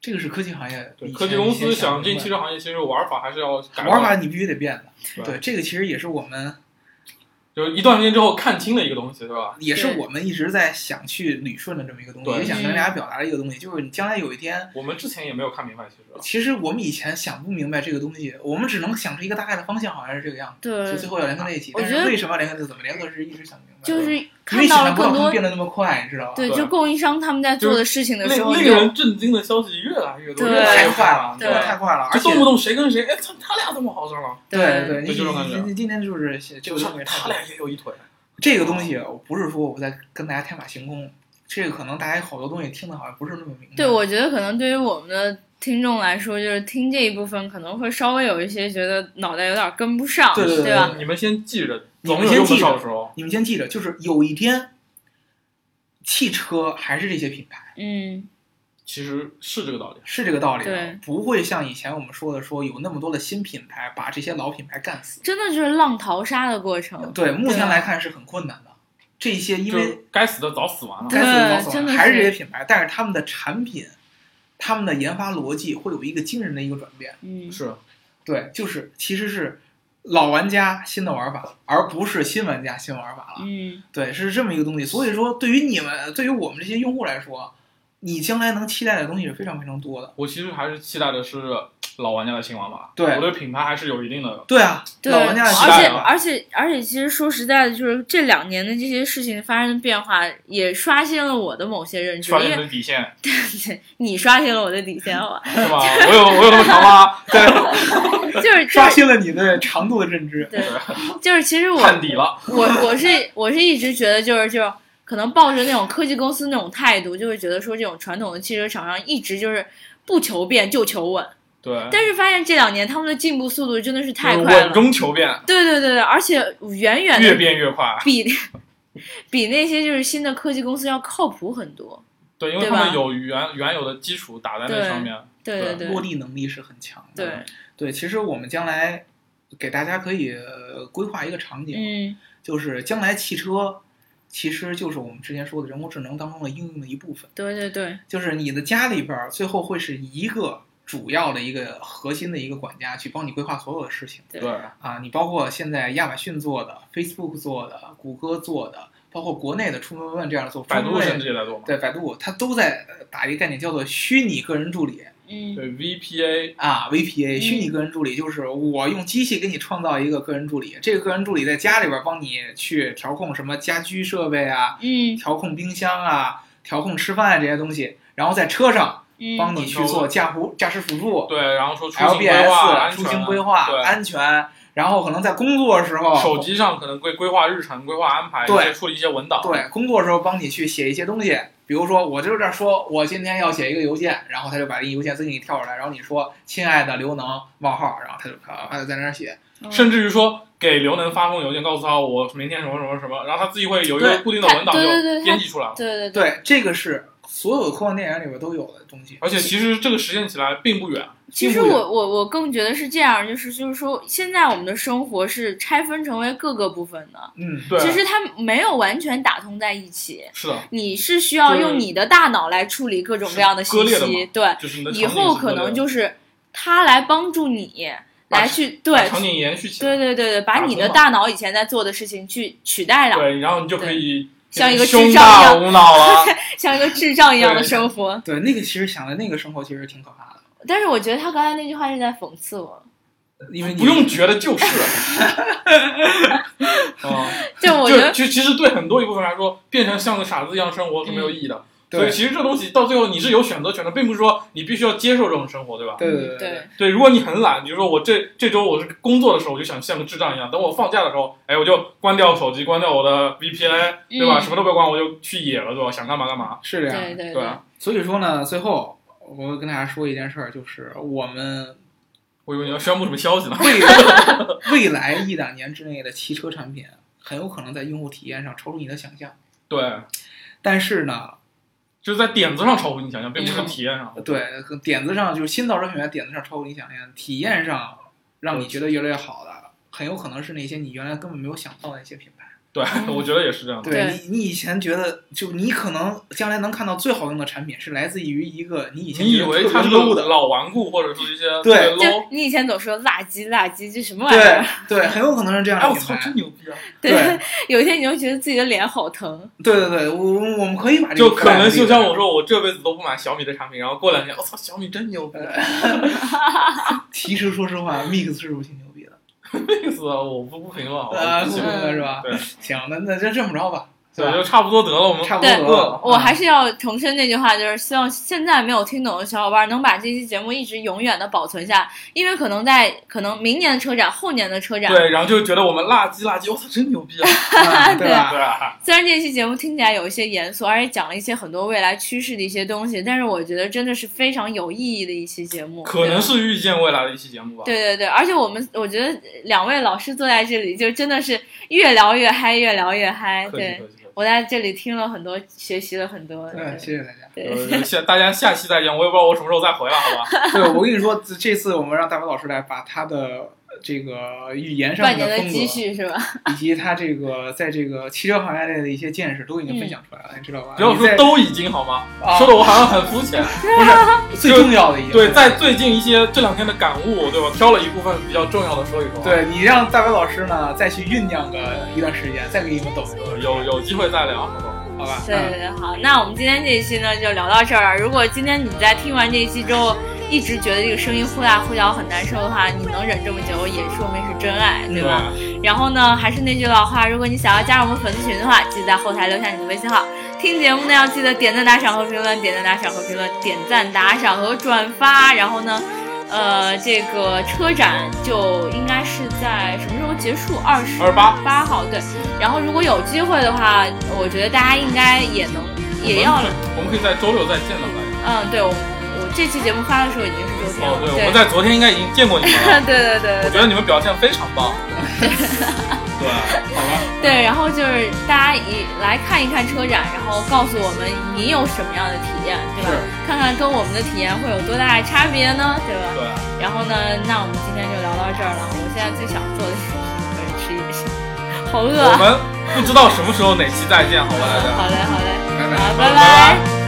[0.00, 4.84] 这个是科技行业科技公司想进汽车行业，其实玩法还是要改玩法，你必须得变的。
[5.16, 6.54] 对对，这个其实也是我们
[7.54, 9.54] 就是一段时间之后看清了一个东西，对吧？
[9.58, 12.38] 也是我们一直在想去捋顺的这么一个东西，对。
[12.38, 16.02] 也想跟嗯大家表达的一个东西，就是你将来有一天，我们之前也没有看明白，其实。
[16.20, 20.92] 其实我们以前想不明白这个东西，我们只能想出一个大概的方向，好像是这个样子，对。
[20.92, 21.72] 就最后要联合在一起。
[21.74, 26.32] 但是为什么要联合在怎么联合是一直想不明白，就是因看到到了更多变得那么快，你知道吗？
[26.36, 34.36] 对，就供应商他们在做的事情的时候，令令就人震惊的消息越来越多，太快了，对太快了，而动不动谁跟谁，哎，他，他俩怎么好上了？
[34.50, 37.92] 对对，你就这种感觉你你今天就是这就是个他俩也有一腿，
[38.38, 41.10] 这个东西不是说我在跟大家天马行空，
[41.46, 43.76] 这个可能大家好多东西听的好像不是那么明白。
[43.76, 50.94] 对，我觉得可能对于我们的听众来说，就是听这一部分可能会稍微有一些觉得脑袋有点跟不上，对对对吧？
[50.98, 53.12] 你们先记着，你们先记着上的时候。
[53.16, 54.70] 你们先记着，就是有一天，
[56.04, 58.28] 汽车还是这些品牌，嗯，
[58.84, 60.00] 其实是这个道理。
[60.04, 65.20] 是这个道理对，不会像以前我们说的说有那么多的新品牌把这些老品牌干死。
[65.22, 67.12] 真的就是浪淘沙的过程。
[67.12, 68.72] 对，目前来看是很困难的。
[69.18, 71.08] 这些因为该死的早死完了。
[71.08, 73.86] 该死的早死完了还是这些品牌，但是他们的产品、
[74.58, 77.14] 他们的研发逻辑会有一个惊人的一个转变。
[77.20, 77.72] 嗯，是，
[78.24, 79.60] 对，就是其实是
[80.02, 83.44] 老玩家新的玩法，而不是新玩家新玩法了。
[83.44, 84.84] 嗯，对，是这么一个东西。
[84.84, 87.54] 所以说，对于你们，对于我们这些用户来说，
[88.04, 90.12] 你将来能期待的东西是非常非常多的。
[90.16, 91.40] 我其实还是期待的是
[91.98, 92.90] 老玩家的新玩法。
[92.96, 94.42] 对我对品牌还是有一定的。
[94.48, 102.30] 对啊，对，老玩家的期而且而且而且，其实说实在的，就是这两年的这些事情发生的变化，也刷新了我的某些认知。
[102.30, 105.42] 刷新因为你的底线 对你刷新了我的底线，好吧？
[105.48, 105.78] 是吧？
[106.08, 107.14] 我有我有那么长吗？
[107.30, 107.40] 对，
[108.32, 110.48] 就是就是刷新了你对长度的认知。
[110.50, 110.60] 对，
[111.22, 112.36] 就是其实我看底了。
[112.48, 114.72] 我我是我是一直觉得就是就是
[115.12, 119.62] 可能抱着那种科技公司那种态度，就会觉得说这种传统的汽车厂商一直就是
[120.06, 121.22] 不求变就求稳，
[121.60, 127.94] 对，但是发现这两年他们的进步速度真的是太快了稳，中求变，对对对对，而且远远越变越快。
[128.02, 128.24] 比
[129.28, 132.02] 比那些就是新的科技公司要靠谱很多。
[132.38, 135.14] 对，因为他们有原原有的基础打在那上面。
[135.44, 137.26] 对对对落地能力是很强的。
[137.26, 137.34] 对，
[137.76, 139.04] 对，其实我们将来
[139.58, 143.76] 给大家可以呃规划一个场景，嗯就是将来汽车
[144.32, 147.30] 其实就是我们之前说的人工智能当中的应用的一部分。
[147.34, 154.50] 对对对，就是你的家里边儿最后会是一个主要的一个核心的一个管家去帮你规划所有的事情对对，
[154.80, 161.64] 啊，你包括现在亚马逊做的、Facebook 做的、谷歌做的，包括国内的出门问问这样的做，百度甚至也在做嘛。
[161.66, 165.02] 对百度，它都在呃打一个概念叫做虚拟个人助理
[165.32, 165.54] 嗯。
[165.56, 175.16] 对 VPA，啊，VPA 嗯虚拟个人助理就是我用机器给你创造一个个人助理，这个个人助理在家里边儿帮你去调控什么家居设备啊，嗯。
[175.16, 179.36] 调控冰箱啊，调控吃饭啊这些东西，然后在车上嗯。
[179.36, 189.40] 帮你去做驾辅驾驶辅助对，然后说出行规划、安，LBS 全出行规划对，安全，然后可能在工作的时候，手机上可能规规划日程、规划安排，对处理一些文档。
[189.42, 191.38] 对，工作的时候帮你去写一些东西，
[191.72, 197.26] 比如说我就这儿说，我今天要写一个邮件，然后他就把这个邮件自己给你跳出来，然后你说亲爱的刘能
[197.56, 204.82] 冒号，然后他就啊他就在那儿写，嗯甚至于说给刘能发封邮件，告诉他我明天什么什么什么，然后他自己会有一个固定的文档就
[205.24, 205.72] 编辑出来了。
[205.74, 220.24] 对对对，这个是所有的科幻电影里边都有的东西，而且其实这个实现起来并不远，其实我我我更觉得是这样，就是就是说，现在我们的生活是拆分成为各个部分的，嗯，对，其实它没有完全打通在一起。
[220.32, 226.16] 是的，你是需要用你的大脑来处理各种各样的信息，对，就是你的以后可能就是
[226.52, 227.90] 它来帮助你
[228.28, 229.96] 来去对场景延续起来。
[229.96, 236.24] 对对对对，把你的大脑以前在做的事情去取代了，对，然后你就可以像一个智障一样大无脑了。
[236.56, 238.16] 像一个智障一样的生活。
[238.24, 242.80] 对，那个其实想的那个生活其实挺可怕的，但是我觉得他刚才那句话是在讽刺我，
[243.50, 244.64] 因为你不用觉得就是。
[247.02, 247.26] 哦，
[247.60, 251.64] 就我觉得就其其实对很多一部分来说，变成像个傻子一样生活是没有意义的。
[251.92, 255.94] 所以对其实这东西到最后你是有选择权的，并不是说你必须要接受这种生活，对吧？
[255.98, 264.38] 对对对对对，如果你很懒，比如说我这这周我是工作的时候，我就想像个智障一样，等我放假的时候，哎，我就关掉手机，关掉我的 VPN，对吧？
[264.38, 265.90] 嗯什么都不要关，我就去野了，对吧？
[265.90, 266.58] 想干嘛干嘛。
[266.62, 271.76] 是这样，对对对啊，所以说呢，最后我跟大家说一件事儿，就是我们
[272.46, 273.56] 我以为你要宣布什么消息呢。
[273.60, 276.84] 未来 未来一两年之内的汽车产品
[277.20, 279.30] 很有可能在用户体验上超出你的想象，
[279.68, 279.80] 对，
[280.60, 281.34] 但是呢，
[282.02, 284.12] 就是在点子上超乎你想象，并不是嗯体验上。
[284.24, 284.44] 对
[284.82, 287.96] 点子上就是新造车品牌点子上超乎你想象，体验上
[288.40, 292.41] 让你觉得越来越好的，很有可能是那些你原来根本没有想到的一些品牌。
[292.72, 293.90] 对，嗯我觉得也是这样的。
[293.90, 302.26] 对对你，你以前觉得就你可能将来能看到最好用的产品是来自于一个你以前你以为它是老顽固，或者是一些对就 low？
[302.30, 304.98] 你以前总说垃圾垃圾，这什么玩意儿对？
[304.98, 306.34] 对，很有可能是这样哎，我操，真。
[306.34, 306.74] 牛逼啊！
[307.00, 307.38] 对
[307.68, 312.22] 有一天你就觉得自己的脸好疼，对对对，我我我们可以把这个就可能就像我说。
[312.34, 315.38] 我这辈子都不买小米的产品，然后过两天，我操，小米真牛逼
[317.12, 318.86] 其实说实话，Mix 是不是挺牛
[319.52, 322.20] 逼的？，Mix 啊我不不评论，好吧呃，不不行评论是吧？
[322.22, 325.98] 对行，那那就这么着吧，对，就差不多得了，我们差不多了。
[326.04, 337.30] 我还是是要重申那句话，就是希望现在没有听懂的小伙伴能把这期节目一直永远的保存下，因为可能在可能明年的车展、后年的车展，对，然后就觉得我们垃圾垃圾，我操，真牛逼啊！
[337.62, 338.30] 啊对吧？
[338.32, 345.84] 对啊，虽然这期节目听起来有一些严肃，而且讲了一些很多未来趋势的一些东西，但是我觉得真的是非常有意义的一期节目。
[345.84, 347.62] 可能是预见未来的一期节目吧。
[347.64, 353.48] 对对对，而且我们我觉得两位老师坐在这里，就真的是越聊越嗨，越聊越嗨。
[353.52, 354.01] 对客气。
[354.14, 356.50] 我在这里听了很多，学习了很多。
[356.50, 357.82] 对，谢谢大家。
[357.84, 360.24] 下大家下期再见，我也不知道我什么时候再回来，好吧？
[360.52, 363.48] 对，我跟你说，这这次我们让大白老师来把他的
[363.82, 366.16] 这个语言上半面风格年的积，蓄是吧？
[366.52, 370.74] 以及他这个在这个汽车行业内的一些见识都已经分享出来了，你知道吧？
[370.76, 372.04] 不要说都已经好吗？
[372.22, 373.42] 啊说的我好像很肤浅。
[373.62, 373.84] 不
[374.36, 377.50] 是 最重要的一件对，在最近一些这两天的感悟，对吧？
[377.54, 381.58] 挑了一部分比较重要的说一说。，对你让大白老师呢再去酝酿个
[381.96, 384.71] 一段时间，再给你们抖一抖，有有机会再聊，好不好？
[385.04, 385.22] 好吧？
[385.26, 388.00] 对对对，好，那我们今天这一期呢就聊到这儿了。
[388.00, 389.96] 如果今天你在听完这一期之后，
[390.30, 395.30] 一直觉得这个声音忽大忽小很难受的话，你能忍这么久，也说明是真爱，对吧？
[395.62, 400.04] 然后呢，还是那句老话，如果你想要加入我们粉丝群的话，记得在后台留下你的微信号。
[400.40, 405.32] 听节目呢，要记得点赞、打赏和评论，点赞、打赏和评论，点赞、打赏和转发。
[405.34, 405.80] 然后呢，
[406.32, 410.58] 呃，这个车展就应该是在什么时候结束？
[410.64, 412.00] 二十28八号，对。
[412.40, 413.84] 然后如果有机会的话，
[414.18, 415.62] 我觉得大家应该也能
[416.02, 416.40] 也要
[416.74, 418.08] 我们可以在周六再见到大家。
[418.24, 419.01] 嗯，对我我
[419.34, 422.80] 这期节目发的时候已经是周天哦，了，对，我们在昨天应该已经见过你们了。
[422.86, 424.72] 对对对对我觉得你们表现非常棒。
[426.20, 426.28] 对，
[426.76, 426.92] 好吧。
[427.22, 432.98] 对，然后就是大家一来看一看车展，然后告诉我们你有什么样的体验，对吧是？
[433.26, 436.06] 看看跟我们的体验会有多大的差别呢，对吧？
[436.14, 436.94] 对，然后呢，
[437.26, 438.62] 那我们今天就聊到这儿了。
[438.74, 439.96] 我现在最想做的事情
[440.34, 441.00] 就是吃夜宵，
[441.72, 442.14] 好饿啊！
[442.14, 442.38] 我们
[442.74, 444.68] 不知道什么时候哪期再见，好吧，大家。
[444.76, 446.81] 好嘞，好嘞，拜拜拜拜